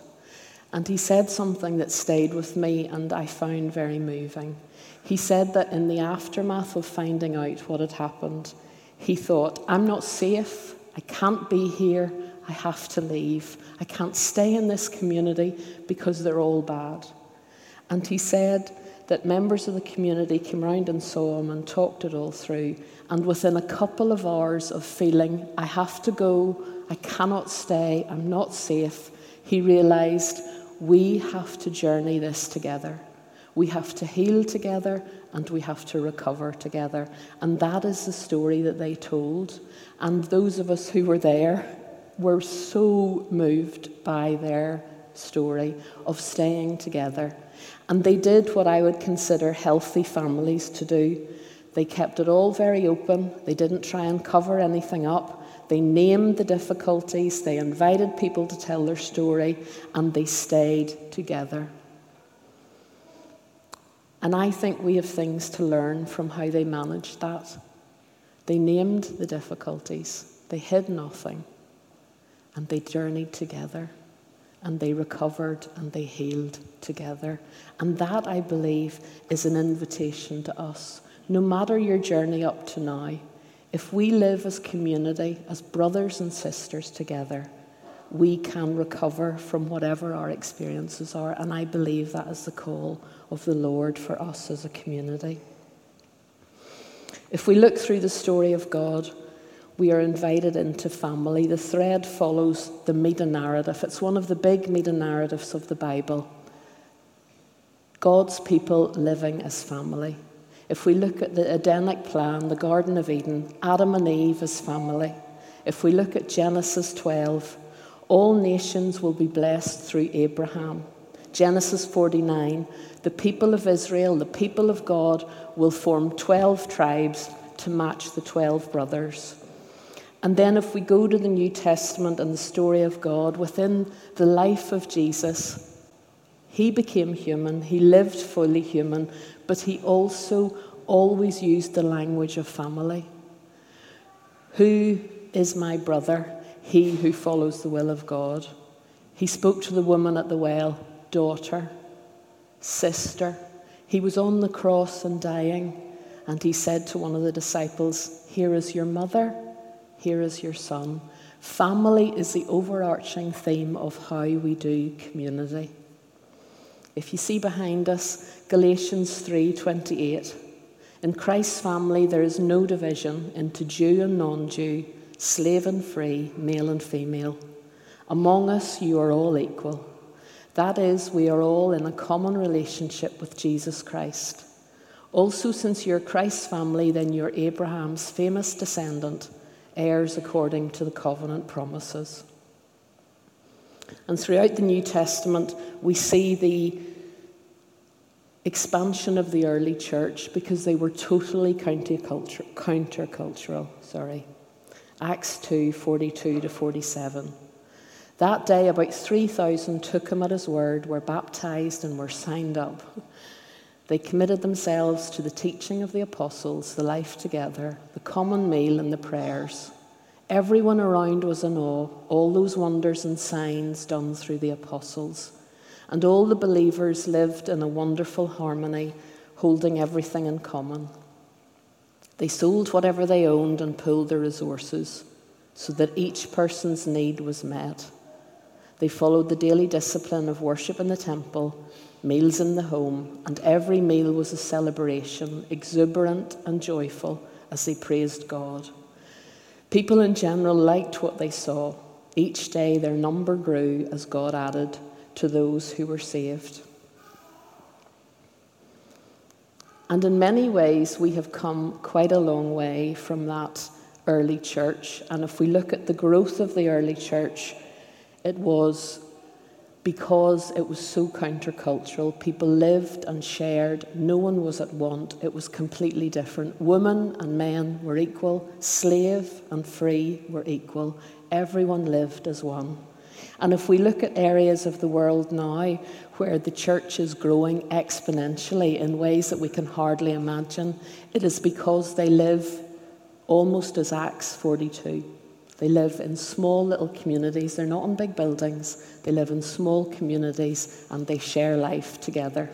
And 0.74 0.88
he 0.88 0.96
said 0.96 1.30
something 1.30 1.78
that 1.78 1.92
stayed 1.92 2.34
with 2.34 2.56
me 2.56 2.88
and 2.88 3.12
I 3.12 3.26
found 3.26 3.74
very 3.74 4.00
moving. 4.00 4.56
He 5.04 5.18
said 5.18 5.54
that 5.54 5.74
in 5.74 5.90
the 5.90 6.00
aftermath 6.00 6.76
of 6.76 6.86
finding 6.86 7.36
out 7.36 7.60
what 7.68 7.82
had 7.82 7.92
happened, 7.92 8.54
he 8.98 9.16
thought, 9.16 9.64
I'm 9.68 9.86
not 9.86 10.04
safe. 10.04 10.76
I 10.96 11.02
can't 11.02 11.50
be 11.50 11.68
here. 11.68 12.12
I 12.48 12.54
have 12.54 12.88
to 12.90 13.02
leave. 13.02 13.58
I 13.80 13.84
can't 13.84 14.16
stay 14.16 14.56
in 14.56 14.68
this 14.68 14.88
community 14.88 15.56
because 15.88 16.24
they're 16.24 16.40
all 16.40 16.62
bad. 16.62 17.06
And 17.90 18.08
he 18.08 18.18
said 18.18 18.72
that 19.08 19.26
members 19.26 19.68
of 19.68 19.74
the 19.74 19.82
community 19.82 20.40
came 20.40 20.64
round 20.64 20.90
and 20.90 21.02
saw 21.02 21.40
him 21.40 21.50
and 21.50 21.68
talked 21.68 22.06
it 22.06 22.14
all 22.14 22.32
through. 22.32 22.76
And 23.10 23.26
within 23.26 23.58
a 23.58 23.62
couple 23.62 24.12
of 24.12 24.26
hours 24.26 24.72
of 24.72 24.86
feeling, 24.86 25.48
I 25.58 25.66
have 25.66 26.02
to 26.04 26.12
go, 26.12 26.64
I 26.90 26.96
cannot 26.96 27.50
stay, 27.50 28.06
I'm 28.10 28.30
not 28.30 28.54
safe, 28.54 29.12
he 29.44 29.62
realized 29.62 30.40
we 30.80 31.20
have 31.20 31.58
to 31.60 31.70
journey 31.70 32.20
this 32.20 32.48
together. 32.48 33.00
We 33.54 33.68
have 33.68 33.94
to 33.96 34.06
heal 34.06 34.44
together 34.44 35.04
and 35.34 35.50
we 35.50 35.62
have 35.62 35.86
to 35.88 36.02
recover 36.02 36.54
together. 36.54 37.10
And 37.42 37.60
that 37.60 37.86
is 37.86 38.06
the 38.06 38.14
story 38.14 38.62
that 38.62 38.80
they 38.80 38.96
told. 38.96 39.60
And 40.00 40.24
those 40.26 40.58
of 40.60 40.72
us 40.72 40.90
who 40.90 41.06
were 41.06 41.20
there 41.20 41.66
were 42.18 42.42
so 42.42 43.28
moved 43.30 44.04
by 44.04 44.38
their 44.42 44.84
story 45.14 45.76
of 46.06 46.20
staying 46.20 46.78
together. 46.78 47.36
And 47.92 48.06
they 48.06 48.16
did 48.16 48.56
what 48.56 48.68
I 48.68 48.82
would 48.82 49.02
consider 49.02 49.52
healthy 49.52 50.04
families 50.04 50.70
to 50.70 50.86
do. 50.86 51.28
They 51.74 51.84
kept 51.84 52.22
it 52.22 52.30
all 52.30 52.54
very 52.54 52.88
open, 52.88 53.34
they 53.46 53.54
didn't 53.54 53.82
try 53.82 54.06
and 54.06 54.24
cover 54.24 54.60
anything 54.60 55.06
up. 55.06 55.44
They 55.68 55.82
named 55.82 56.38
the 56.38 56.46
difficulties, 56.46 57.42
they 57.42 57.58
invited 57.58 58.16
people 58.16 58.48
to 58.48 58.58
tell 58.58 58.86
their 58.86 58.96
story, 58.96 59.58
and 59.94 60.14
they 60.14 60.24
stayed 60.24 61.12
together. 61.12 61.68
And 64.22 64.34
I 64.34 64.52
think 64.52 64.82
we 64.82 64.96
have 64.96 65.06
things 65.06 65.50
to 65.50 65.64
learn 65.66 66.06
from 66.06 66.30
how 66.30 66.50
they 66.50 66.64
managed 66.64 67.20
that. 67.20 67.58
They 68.46 68.58
named 68.58 69.04
the 69.20 69.28
difficulties, 69.28 70.40
they 70.48 70.60
hid 70.60 70.88
nothing, 70.88 71.44
and 72.56 72.70
they 72.70 72.80
journeyed 72.80 73.34
together, 73.34 73.90
and 74.64 74.80
they 74.80 74.94
recovered 74.94 75.68
and 75.76 75.92
they 75.92 76.04
healed 76.04 76.60
together. 76.82 77.40
And 77.80 77.98
that, 77.98 78.28
I 78.28 78.42
believe, 78.42 79.00
is 79.30 79.46
an 79.46 79.56
invitation 79.56 80.44
to 80.44 80.60
us. 80.60 81.02
No 81.30 81.42
matter 81.42 81.78
your 81.78 81.98
journey 81.98 82.44
up 82.44 82.68
to 82.68 82.80
now, 82.80 83.20
if 83.72 83.94
we 83.94 84.12
live 84.12 84.46
as 84.46 84.60
community, 84.60 85.40
as 85.50 85.62
brothers 85.62 86.20
and 86.20 86.32
sisters 86.32 86.92
together, 86.92 87.50
we 88.12 88.38
can 88.38 88.76
recover 88.76 89.38
from 89.38 89.70
whatever 89.70 90.14
our 90.14 90.30
experiences 90.30 91.16
are. 91.16 91.32
And 91.40 91.54
I 91.54 91.64
believe 91.64 92.12
that 92.12 92.28
is 92.28 92.44
the 92.44 92.52
call 92.52 93.02
of 93.30 93.46
the 93.46 93.56
Lord 93.56 93.98
for 93.98 94.22
us 94.22 94.52
as 94.52 94.66
a 94.66 94.70
community. 94.70 95.40
If 97.32 97.48
we 97.48 97.56
look 97.56 97.78
through 97.78 98.02
the 98.02 98.10
story 98.10 98.52
of 98.52 98.70
God, 98.70 99.10
we 99.82 99.92
are 99.92 100.00
invited 100.00 100.56
into 100.56 100.92
family. 100.92 101.48
The 101.48 101.58
thread 101.58 102.06
follows 102.06 102.70
the 102.86 102.94
meta 102.94 103.26
narrative. 103.26 103.84
It's 103.84 104.00
one 104.00 104.16
of 104.16 104.28
the 104.28 104.36
big 104.36 104.70
meta 104.70 104.92
narratives 104.92 105.56
of 105.56 105.70
the 105.70 105.76
Bible. 105.76 106.32
God's 108.00 108.40
people 108.40 108.90
living 108.90 109.42
as 109.42 109.64
family. 109.64 110.18
If 110.70 110.86
we 110.86 110.94
look 110.94 111.24
at 111.24 111.34
the 111.34 111.52
Edenic 111.56 112.04
plan, 112.04 112.48
the 112.48 112.56
Garden 112.56 112.96
of 112.96 113.10
Eden, 113.10 113.52
Adam 113.64 113.96
and 113.96 114.08
Eve 114.08 114.44
as 114.44 114.62
family. 114.62 115.16
If 115.66 115.84
we 115.84 115.92
look 115.92 116.16
at 116.16 116.30
Genesis 116.30 116.94
12, 116.94 117.58
all 118.08 118.36
nations 118.36 119.02
will 119.02 119.14
be 119.14 119.26
blessed 119.26 119.82
through 119.82 120.12
Abraham. 120.14 120.84
Genesis 121.34 121.88
49, 121.88 122.68
the 123.02 123.10
people 123.10 123.56
of 123.56 123.66
Israel, 123.66 124.16
the 124.16 124.28
people 124.28 124.70
of 124.70 124.86
God, 124.86 125.28
will 125.56 125.72
form 125.72 126.16
12 126.18 126.68
tribes 126.68 127.32
to 127.58 127.72
match 127.72 128.12
the 128.12 128.22
12 128.22 128.72
brothers. 128.72 129.41
And 130.24 130.38
then, 130.38 130.56
if 130.56 130.74
we 130.76 130.82
go 130.82 131.08
to 131.08 131.18
the 131.18 131.28
New 131.28 131.50
Testament 131.50 132.20
and 132.20 132.34
the 132.34 132.38
story 132.38 132.84
of 132.84 133.02
God, 133.02 133.38
within 133.38 133.92
the 134.16 134.26
life 134.26 134.72
of 134.72 134.88
Jesus, 134.88 135.80
he 136.48 136.70
became 136.70 137.14
human, 137.14 137.62
he 137.62 137.80
lived 137.80 138.20
fully 138.20 138.62
human, 138.62 139.10
but 139.48 139.62
he 139.62 139.80
also 139.80 140.56
always 140.86 141.42
used 141.42 141.74
the 141.74 141.84
language 141.84 142.38
of 142.38 142.48
family. 142.48 143.06
Who 144.54 145.00
is 145.34 145.56
my 145.56 145.78
brother? 145.78 146.32
He 146.62 146.96
who 146.96 147.14
follows 147.14 147.64
the 147.64 147.70
will 147.70 147.90
of 147.90 148.06
God. 148.06 148.46
He 149.16 149.28
spoke 149.28 149.64
to 149.64 149.74
the 149.74 149.82
woman 149.82 150.18
at 150.18 150.30
the 150.30 150.38
well, 150.38 150.78
daughter 151.10 151.70
sister. 152.62 153.36
He 153.88 154.00
was 154.00 154.18
on 154.18 154.40
the 154.40 154.50
cross 154.50 155.04
and 155.04 155.20
dying, 155.20 155.96
and 156.28 156.42
he 156.42 156.54
said 156.54 156.88
to 156.88 156.98
one 156.98 157.16
of 157.16 157.24
the 157.24 157.32
disciples, 157.32 158.26
Here 158.30 158.54
is 158.54 158.74
your 158.74 158.86
mother, 158.86 159.36
here 160.02 160.22
is 160.22 160.42
your 160.42 160.54
son. 160.54 161.00
Family 161.40 162.10
is 162.18 162.34
the 162.34 162.46
overarching 162.48 163.32
theme 163.32 163.78
of 163.78 164.10
how 164.10 164.24
we 164.24 164.56
do 164.56 164.96
community. 164.98 165.70
If 166.96 167.14
you 167.14 167.18
see 167.18 167.40
behind 167.40 167.88
us 167.88 168.42
Galatians 168.50 169.22
3:28, 169.22 170.36
in 171.04 171.14
Christ's 171.14 171.62
family 171.62 172.06
there 172.08 172.24
is 172.24 172.40
no 172.40 172.66
division 172.66 173.32
into 173.36 173.64
Jew 173.64 174.02
and 174.02 174.18
non-Jew, 174.18 174.86
slave 175.18 175.68
and 175.68 175.86
free, 175.86 176.32
male 176.36 176.70
and 176.70 176.82
female. 176.82 177.38
Among 178.10 178.50
us 178.50 178.82
you 178.82 179.00
are 179.00 179.12
all 179.12 179.38
equal. 179.38 179.86
That 180.56 180.78
is, 180.78 181.12
we 181.12 181.30
are 181.30 181.42
all 181.42 181.72
in 181.72 181.86
a 181.86 181.92
common 181.92 182.38
relationship 182.38 183.22
with 183.22 183.38
Jesus 183.38 183.82
Christ. 183.82 184.44
Also, 185.14 185.52
since 185.52 185.86
you're 185.86 186.00
Christ's 186.00 186.48
family, 186.48 186.92
then 186.92 187.14
you're 187.14 187.34
Abraham's 187.36 188.10
famous 188.10 188.54
descendant, 188.54 189.30
heirs 189.76 190.18
according 190.18 190.72
to 190.72 190.86
the 190.86 190.92
covenant 190.92 191.48
promises. 191.48 192.24
And 194.08 194.20
throughout 194.20 194.56
the 194.56 194.62
New 194.62 194.82
Testament, 194.82 195.54
we 195.82 195.94
see 195.94 196.36
the 196.36 196.80
expansion 198.44 199.18
of 199.18 199.32
the 199.32 199.46
early 199.46 199.76
church 199.76 200.34
because 200.34 200.66
they 200.66 200.76
were 200.76 200.90
totally 200.90 201.54
countercultural. 201.54 203.68
Sorry. 203.82 204.26
Acts 205.00 205.38
2 205.40 205.74
42 205.74 206.42
to 206.42 206.50
47. 206.50 207.34
That 208.18 208.46
day, 208.46 208.68
about 208.68 208.94
3,000 208.94 209.82
took 209.82 210.10
him 210.10 210.22
at 210.22 210.30
his 210.30 210.48
word, 210.48 210.86
were 210.86 211.02
baptized, 211.02 211.84
and 211.84 211.98
were 211.98 212.08
signed 212.08 212.56
up. 212.56 212.84
They 213.92 213.98
committed 213.98 214.42
themselves 214.42 215.10
to 215.10 215.22
the 215.22 215.30
teaching 215.30 215.84
of 215.84 215.92
the 215.92 216.00
apostles, 216.00 216.76
the 216.76 216.82
life 216.82 217.18
together, 217.18 217.78
the 217.94 218.00
common 218.00 218.50
meal, 218.50 218.80
and 218.80 218.94
the 218.94 218.96
prayers. 218.96 219.70
Everyone 220.30 220.80
around 220.80 221.26
was 221.26 221.44
in 221.44 221.58
awe, 221.58 221.90
all 222.08 222.32
those 222.32 222.56
wonders 222.56 223.04
and 223.04 223.20
signs 223.20 223.84
done 223.84 224.16
through 224.16 224.38
the 224.38 224.52
apostles. 224.52 225.34
And 225.90 226.06
all 226.06 226.26
the 226.26 226.36
believers 226.36 227.06
lived 227.06 227.50
in 227.50 227.62
a 227.62 227.68
wonderful 227.68 228.28
harmony, 228.28 228.94
holding 229.36 229.78
everything 229.78 230.26
in 230.26 230.40
common. 230.40 230.88
They 232.18 232.30
sold 232.30 232.72
whatever 232.72 233.06
they 233.06 233.28
owned 233.28 233.60
and 233.60 233.78
pooled 233.78 234.08
their 234.08 234.20
resources 234.20 235.04
so 235.54 235.74
that 235.74 235.92
each 235.98 236.32
person's 236.32 236.88
need 236.88 237.20
was 237.20 237.44
met. 237.44 237.92
They 238.80 238.88
followed 238.88 239.28
the 239.28 239.36
daily 239.36 239.68
discipline 239.68 240.30
of 240.30 240.42
worship 240.42 240.80
in 240.80 240.88
the 240.88 240.96
temple, 240.96 241.70
meals 242.04 242.40
in 242.40 242.56
the 242.56 242.64
home, 242.64 243.22
and 243.26 243.40
every 243.42 243.82
meal 243.82 244.12
was 244.12 244.34
a 244.34 244.38
celebration, 244.38 245.46
exuberant 245.50 246.38
and 246.46 246.62
joyful 246.62 247.22
as 247.52 247.66
they 247.66 247.76
praised 247.76 248.28
God. 248.28 248.70
People 249.70 250.02
in 250.02 250.16
general 250.16 250.56
liked 250.56 251.02
what 251.02 251.18
they 251.18 251.30
saw. 251.30 251.76
Each 252.16 252.50
day 252.50 252.78
their 252.78 252.94
number 252.94 253.36
grew 253.36 253.88
as 253.92 254.06
God 254.06 254.36
added 254.36 254.78
to 255.16 255.28
those 255.28 255.72
who 255.72 255.86
were 255.86 255.98
saved. 255.98 256.62
And 259.90 260.04
in 260.06 260.20
many 260.20 260.50
ways, 260.50 261.00
we 261.00 261.12
have 261.12 261.32
come 261.32 261.80
quite 261.82 262.14
a 262.14 262.20
long 262.20 262.56
way 262.56 262.94
from 262.94 263.26
that 263.28 263.70
early 264.08 264.38
church. 264.38 265.04
And 265.10 265.24
if 265.24 265.40
we 265.40 265.48
look 265.48 265.74
at 265.74 265.86
the 265.86 265.94
growth 265.94 266.40
of 266.40 266.56
the 266.56 266.70
early 266.70 266.96
church, 266.96 267.56
it 268.24 268.36
was 268.38 269.00
because 269.84 270.52
it 270.52 270.68
was 270.68 270.80
so 270.80 271.08
countercultural. 271.08 272.20
People 272.20 272.48
lived 272.48 273.06
and 273.06 273.24
shared. 273.24 273.86
No 273.96 274.18
one 274.18 274.44
was 274.44 274.62
at 274.62 274.74
want. 274.74 275.16
It 275.24 275.34
was 275.34 275.48
completely 275.48 276.10
different. 276.10 276.60
Women 276.62 277.16
and 277.20 277.38
men 277.38 277.80
were 277.82 277.98
equal. 277.98 278.50
Slave 278.60 279.42
and 279.50 279.66
free 279.66 280.24
were 280.30 280.44
equal. 280.46 281.00
Everyone 281.32 281.86
lived 281.86 282.28
as 282.28 282.44
one. 282.44 282.78
And 283.40 283.54
if 283.54 283.68
we 283.70 283.80
look 283.80 284.04
at 284.04 284.18
areas 284.18 284.68
of 284.68 284.80
the 284.80 284.88
world 284.88 285.32
now 285.32 285.80
where 286.18 286.38
the 286.38 286.52
church 286.52 287.00
is 287.00 287.16
growing 287.16 287.62
exponentially 287.70 288.80
in 288.80 289.00
ways 289.00 289.32
that 289.32 289.40
we 289.40 289.50
can 289.50 289.66
hardly 289.66 290.14
imagine, 290.14 290.80
it 291.14 291.24
is 291.24 291.40
because 291.40 291.96
they 291.96 292.08
live 292.08 292.48
almost 293.26 293.78
as 293.78 293.92
Acts 293.92 294.36
42. 294.36 295.21
They 295.62 295.70
live 295.70 296.00
in 296.00 296.16
small 296.18 296.66
little 296.66 296.88
communities. 296.88 297.56
They're 297.56 297.68
not 297.68 297.84
in 297.84 297.96
big 297.96 298.16
buildings. 298.16 298.84
They 299.04 299.12
live 299.12 299.30
in 299.30 299.44
small 299.44 299.86
communities 299.86 300.88
and 300.90 301.06
they 301.06 301.20
share 301.20 301.56
life 301.56 302.02
together. 302.02 302.50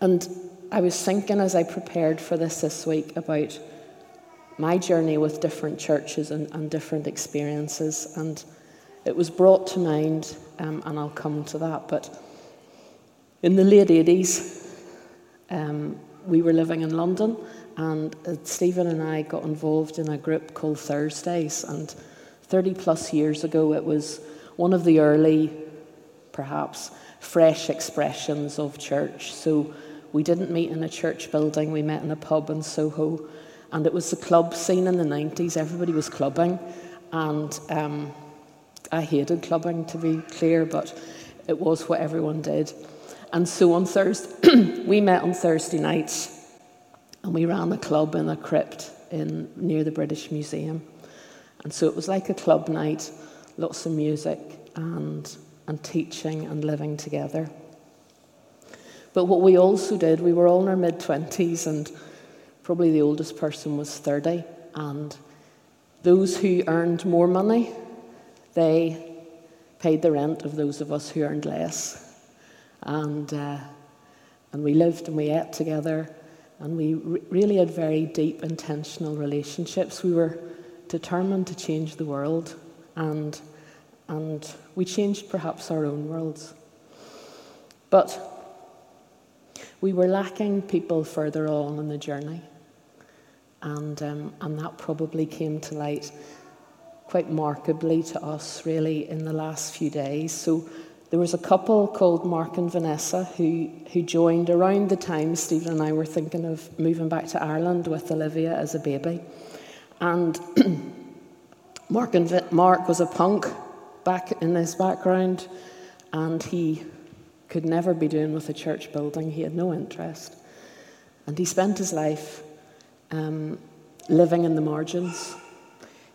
And 0.00 0.26
I 0.72 0.80
was 0.80 1.04
thinking 1.04 1.38
as 1.38 1.54
I 1.54 1.62
prepared 1.62 2.22
for 2.22 2.38
this 2.38 2.62
this 2.62 2.86
week 2.86 3.18
about 3.18 3.60
my 4.56 4.78
journey 4.78 5.18
with 5.18 5.42
different 5.42 5.78
churches 5.78 6.30
and, 6.30 6.50
and 6.54 6.70
different 6.70 7.06
experiences. 7.06 8.14
And 8.16 8.42
it 9.04 9.14
was 9.14 9.28
brought 9.28 9.66
to 9.68 9.78
mind, 9.78 10.38
um, 10.58 10.82
and 10.86 10.98
I'll 10.98 11.10
come 11.10 11.44
to 11.44 11.58
that. 11.58 11.86
But 11.86 12.18
in 13.42 13.56
the 13.56 13.64
late 13.64 13.88
80s, 13.88 14.74
um, 15.50 16.00
we 16.26 16.40
were 16.40 16.54
living 16.54 16.80
in 16.80 16.96
London 16.96 17.36
and 17.80 18.14
uh, 18.26 18.34
Stephen 18.44 18.88
and 18.88 19.02
I 19.02 19.22
got 19.22 19.42
involved 19.44 19.98
in 19.98 20.10
a 20.10 20.18
group 20.18 20.52
called 20.52 20.78
Thursdays. 20.78 21.64
And 21.64 21.90
30 22.42 22.74
plus 22.74 23.10
years 23.14 23.42
ago, 23.42 23.72
it 23.72 23.82
was 23.82 24.20
one 24.56 24.74
of 24.74 24.84
the 24.84 25.00
early, 25.00 25.50
perhaps, 26.30 26.90
fresh 27.20 27.70
expressions 27.70 28.58
of 28.58 28.78
church. 28.78 29.32
So 29.32 29.72
we 30.12 30.22
didn't 30.22 30.50
meet 30.50 30.70
in 30.70 30.84
a 30.84 30.90
church 30.90 31.32
building, 31.32 31.72
we 31.72 31.80
met 31.80 32.02
in 32.02 32.10
a 32.10 32.16
pub 32.16 32.50
in 32.50 32.62
Soho. 32.62 33.26
And 33.72 33.86
it 33.86 33.94
was 33.94 34.10
the 34.10 34.16
club 34.16 34.54
scene 34.54 34.86
in 34.86 34.98
the 34.98 35.04
90s, 35.04 35.56
everybody 35.56 35.92
was 35.92 36.10
clubbing. 36.10 36.58
And 37.12 37.58
um, 37.70 38.12
I 38.92 39.00
hated 39.00 39.42
clubbing, 39.42 39.86
to 39.86 39.96
be 39.96 40.20
clear, 40.32 40.66
but 40.66 40.92
it 41.48 41.58
was 41.58 41.88
what 41.88 42.00
everyone 42.00 42.42
did. 42.42 42.74
And 43.32 43.48
so 43.48 43.72
on 43.72 43.86
Thursday, 43.86 44.82
we 44.86 45.00
met 45.00 45.22
on 45.22 45.32
Thursday 45.32 45.78
nights 45.78 46.39
and 47.22 47.34
we 47.34 47.46
ran 47.46 47.72
a 47.72 47.78
club 47.78 48.14
in 48.14 48.28
a 48.28 48.36
crypt 48.36 48.90
in, 49.10 49.50
near 49.56 49.84
the 49.84 49.90
British 49.90 50.30
Museum. 50.30 50.82
And 51.64 51.72
so 51.72 51.86
it 51.86 51.94
was 51.94 52.08
like 52.08 52.30
a 52.30 52.34
club 52.34 52.68
night, 52.68 53.10
lots 53.58 53.84
of 53.86 53.92
music 53.92 54.38
and, 54.76 55.36
and 55.66 55.82
teaching 55.82 56.46
and 56.46 56.64
living 56.64 56.96
together. 56.96 57.50
But 59.12 59.24
what 59.24 59.40
we 59.40 59.58
also 59.58 59.98
did, 59.98 60.20
we 60.20 60.32
were 60.32 60.46
all 60.46 60.62
in 60.62 60.68
our 60.68 60.76
mid 60.76 61.00
20s, 61.00 61.66
and 61.66 61.90
probably 62.62 62.92
the 62.92 63.02
oldest 63.02 63.36
person 63.36 63.76
was 63.76 63.98
30. 63.98 64.44
And 64.74 65.16
those 66.02 66.36
who 66.36 66.62
earned 66.66 67.04
more 67.04 67.26
money, 67.26 67.70
they 68.54 69.16
paid 69.80 70.02
the 70.02 70.12
rent 70.12 70.42
of 70.42 70.54
those 70.56 70.80
of 70.80 70.92
us 70.92 71.10
who 71.10 71.22
earned 71.22 71.44
less. 71.44 72.14
And, 72.82 73.32
uh, 73.34 73.58
and 74.52 74.62
we 74.62 74.74
lived 74.74 75.08
and 75.08 75.16
we 75.16 75.30
ate 75.30 75.52
together, 75.52 76.14
and 76.60 76.76
we 76.76 76.94
re- 76.94 77.22
really 77.30 77.56
had 77.56 77.70
very 77.70 78.06
deep, 78.06 78.42
intentional 78.42 79.16
relationships. 79.16 80.02
We 80.02 80.12
were 80.12 80.38
determined 80.88 81.46
to 81.48 81.56
change 81.56 81.96
the 81.96 82.04
world, 82.04 82.54
and, 82.96 83.40
and 84.08 84.48
we 84.74 84.84
changed 84.84 85.30
perhaps 85.30 85.70
our 85.70 85.84
own 85.84 86.08
worlds. 86.08 86.54
But 87.88 88.18
we 89.80 89.92
were 89.92 90.06
lacking 90.06 90.62
people 90.62 91.02
further 91.02 91.48
on 91.48 91.78
in 91.78 91.88
the 91.88 91.98
journey. 91.98 92.42
And, 93.62 94.02
um, 94.02 94.34
and 94.40 94.58
that 94.58 94.78
probably 94.78 95.26
came 95.26 95.60
to 95.60 95.74
light 95.74 96.12
quite 97.04 97.30
markedly 97.30 98.02
to 98.02 98.22
us, 98.22 98.64
really, 98.64 99.08
in 99.08 99.24
the 99.24 99.32
last 99.32 99.74
few 99.74 99.90
days. 99.90 100.32
So 100.32 100.68
there 101.10 101.18
was 101.18 101.34
a 101.34 101.38
couple 101.38 101.88
called 101.88 102.24
Mark 102.24 102.56
and 102.56 102.70
Vanessa 102.70 103.24
who, 103.36 103.68
who 103.92 104.02
joined 104.02 104.48
around 104.48 104.88
the 104.88 104.96
time 104.96 105.34
Stephen 105.34 105.72
and 105.72 105.82
I 105.82 105.92
were 105.92 106.06
thinking 106.06 106.44
of 106.44 106.78
moving 106.78 107.08
back 107.08 107.26
to 107.28 107.42
Ireland 107.42 107.88
with 107.88 108.10
Olivia 108.12 108.56
as 108.56 108.76
a 108.76 108.78
baby. 108.78 109.20
And 110.00 110.38
Mark, 111.88 112.14
and 112.14 112.52
Mark 112.52 112.86
was 112.86 113.00
a 113.00 113.06
punk 113.06 113.46
back 114.04 114.40
in 114.40 114.54
his 114.54 114.76
background, 114.76 115.48
and 116.12 116.40
he 116.40 116.84
could 117.48 117.64
never 117.64 117.92
be 117.92 118.06
doing 118.06 118.32
with 118.32 118.48
a 118.48 118.52
church 118.52 118.92
building. 118.92 119.32
He 119.32 119.42
had 119.42 119.54
no 119.54 119.74
interest. 119.74 120.36
And 121.26 121.36
he 121.36 121.44
spent 121.44 121.78
his 121.78 121.92
life 121.92 122.42
um, 123.10 123.58
living 124.08 124.44
in 124.44 124.54
the 124.54 124.60
margins. 124.60 125.34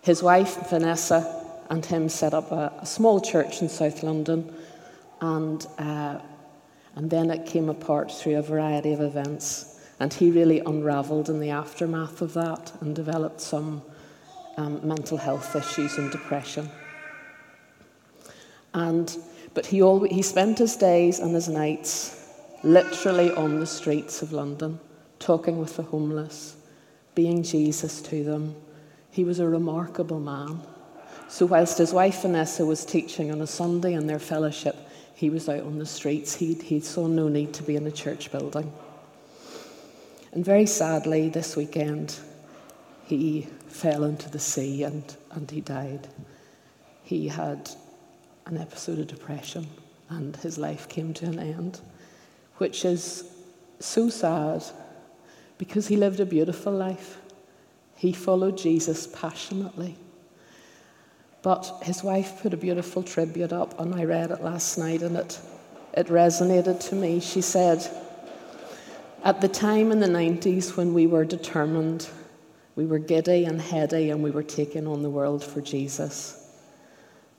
His 0.01 0.23
wife, 0.23 0.69
Vanessa, 0.69 1.43
and 1.69 1.85
him 1.85 2.07
set 2.07 2.33
up 2.33 2.51
a, 2.53 2.71
a 2.79 2.85
small 2.85 3.19
church 3.19 3.61
in 3.61 3.67
South 3.67 4.01
London, 4.01 4.53
and, 5.25 5.67
uh, 5.77 6.19
and 6.95 7.09
then 7.09 7.31
it 7.31 7.45
came 7.45 7.69
apart 7.69 8.11
through 8.11 8.37
a 8.37 8.41
variety 8.41 8.93
of 8.93 9.01
events. 9.01 9.79
And 9.99 10.13
he 10.13 10.29
really 10.29 10.59
unraveled 10.59 11.29
in 11.29 11.39
the 11.39 11.49
aftermath 11.49 12.21
of 12.21 12.33
that 12.33 12.73
and 12.81 12.95
developed 12.95 13.41
some 13.41 13.81
um, 14.57 14.85
mental 14.85 15.17
health 15.17 15.55
issues 15.55 15.97
and 15.97 16.11
depression. 16.11 16.69
And 18.73 19.17
but 19.53 19.65
he, 19.65 19.81
always, 19.81 20.11
he 20.11 20.21
spent 20.21 20.57
his 20.57 20.75
days 20.75 21.19
and 21.19 21.33
his 21.33 21.47
nights 21.47 22.29
literally 22.61 23.31
on 23.31 23.59
the 23.59 23.65
streets 23.65 24.21
of 24.21 24.33
London, 24.33 24.79
talking 25.17 25.57
with 25.57 25.77
the 25.77 25.83
homeless, 25.83 26.57
being 27.15 27.41
Jesus 27.41 28.01
to 28.01 28.23
them. 28.25 28.53
He 29.11 29.23
was 29.23 29.39
a 29.39 29.47
remarkable 29.47 30.19
man. 30.19 30.59
So, 31.29 31.45
whilst 31.45 31.77
his 31.77 31.93
wife 31.93 32.23
Vanessa 32.23 32.65
was 32.65 32.85
teaching 32.85 33.31
on 33.31 33.41
a 33.41 33.47
Sunday 33.47 33.93
in 33.93 34.07
their 34.07 34.19
fellowship, 34.19 34.75
he 35.15 35.29
was 35.29 35.47
out 35.47 35.61
on 35.61 35.79
the 35.79 35.85
streets. 35.85 36.35
He, 36.35 36.53
he 36.53 36.81
saw 36.81 37.07
no 37.07 37.29
need 37.29 37.53
to 37.53 37.63
be 37.63 37.75
in 37.75 37.87
a 37.87 37.91
church 37.91 38.31
building. 38.31 38.71
And 40.33 40.43
very 40.43 40.65
sadly, 40.65 41.29
this 41.29 41.55
weekend, 41.55 42.19
he 43.05 43.47
fell 43.69 44.03
into 44.03 44.29
the 44.29 44.39
sea 44.39 44.83
and, 44.83 45.15
and 45.31 45.49
he 45.49 45.61
died. 45.61 46.07
He 47.03 47.29
had 47.29 47.69
an 48.45 48.57
episode 48.57 48.99
of 48.99 49.07
depression 49.07 49.67
and 50.09 50.35
his 50.37 50.57
life 50.57 50.89
came 50.89 51.13
to 51.15 51.25
an 51.25 51.39
end, 51.39 51.79
which 52.57 52.83
is 52.83 53.23
so 53.79 54.09
sad 54.09 54.63
because 55.57 55.87
he 55.87 55.95
lived 55.95 56.19
a 56.19 56.25
beautiful 56.25 56.73
life. 56.73 57.19
He 57.95 58.11
followed 58.11 58.57
Jesus 58.57 59.07
passionately. 59.07 59.95
But 61.45 61.77
his 61.83 62.03
wife 62.03 62.41
put 62.41 62.55
a 62.55 62.57
beautiful 62.57 63.03
tribute 63.03 63.53
up, 63.53 63.79
and 63.79 63.93
I 63.93 64.03
read 64.05 64.31
it 64.31 64.41
last 64.41 64.79
night, 64.79 65.03
and 65.03 65.15
it, 65.15 65.39
it 65.93 66.07
resonated 66.07 66.79
to 66.89 66.95
me. 66.95 67.19
She 67.19 67.41
said, 67.41 67.87
At 69.23 69.41
the 69.41 69.47
time 69.47 69.91
in 69.91 69.99
the 69.99 70.07
90s 70.07 70.75
when 70.75 70.95
we 70.95 71.05
were 71.05 71.23
determined, 71.23 72.09
we 72.75 72.87
were 72.87 72.97
giddy 72.97 73.45
and 73.45 73.61
heady, 73.61 74.09
and 74.09 74.23
we 74.23 74.31
were 74.31 74.41
taking 74.41 74.87
on 74.87 75.03
the 75.03 75.09
world 75.11 75.43
for 75.43 75.61
Jesus. 75.61 76.49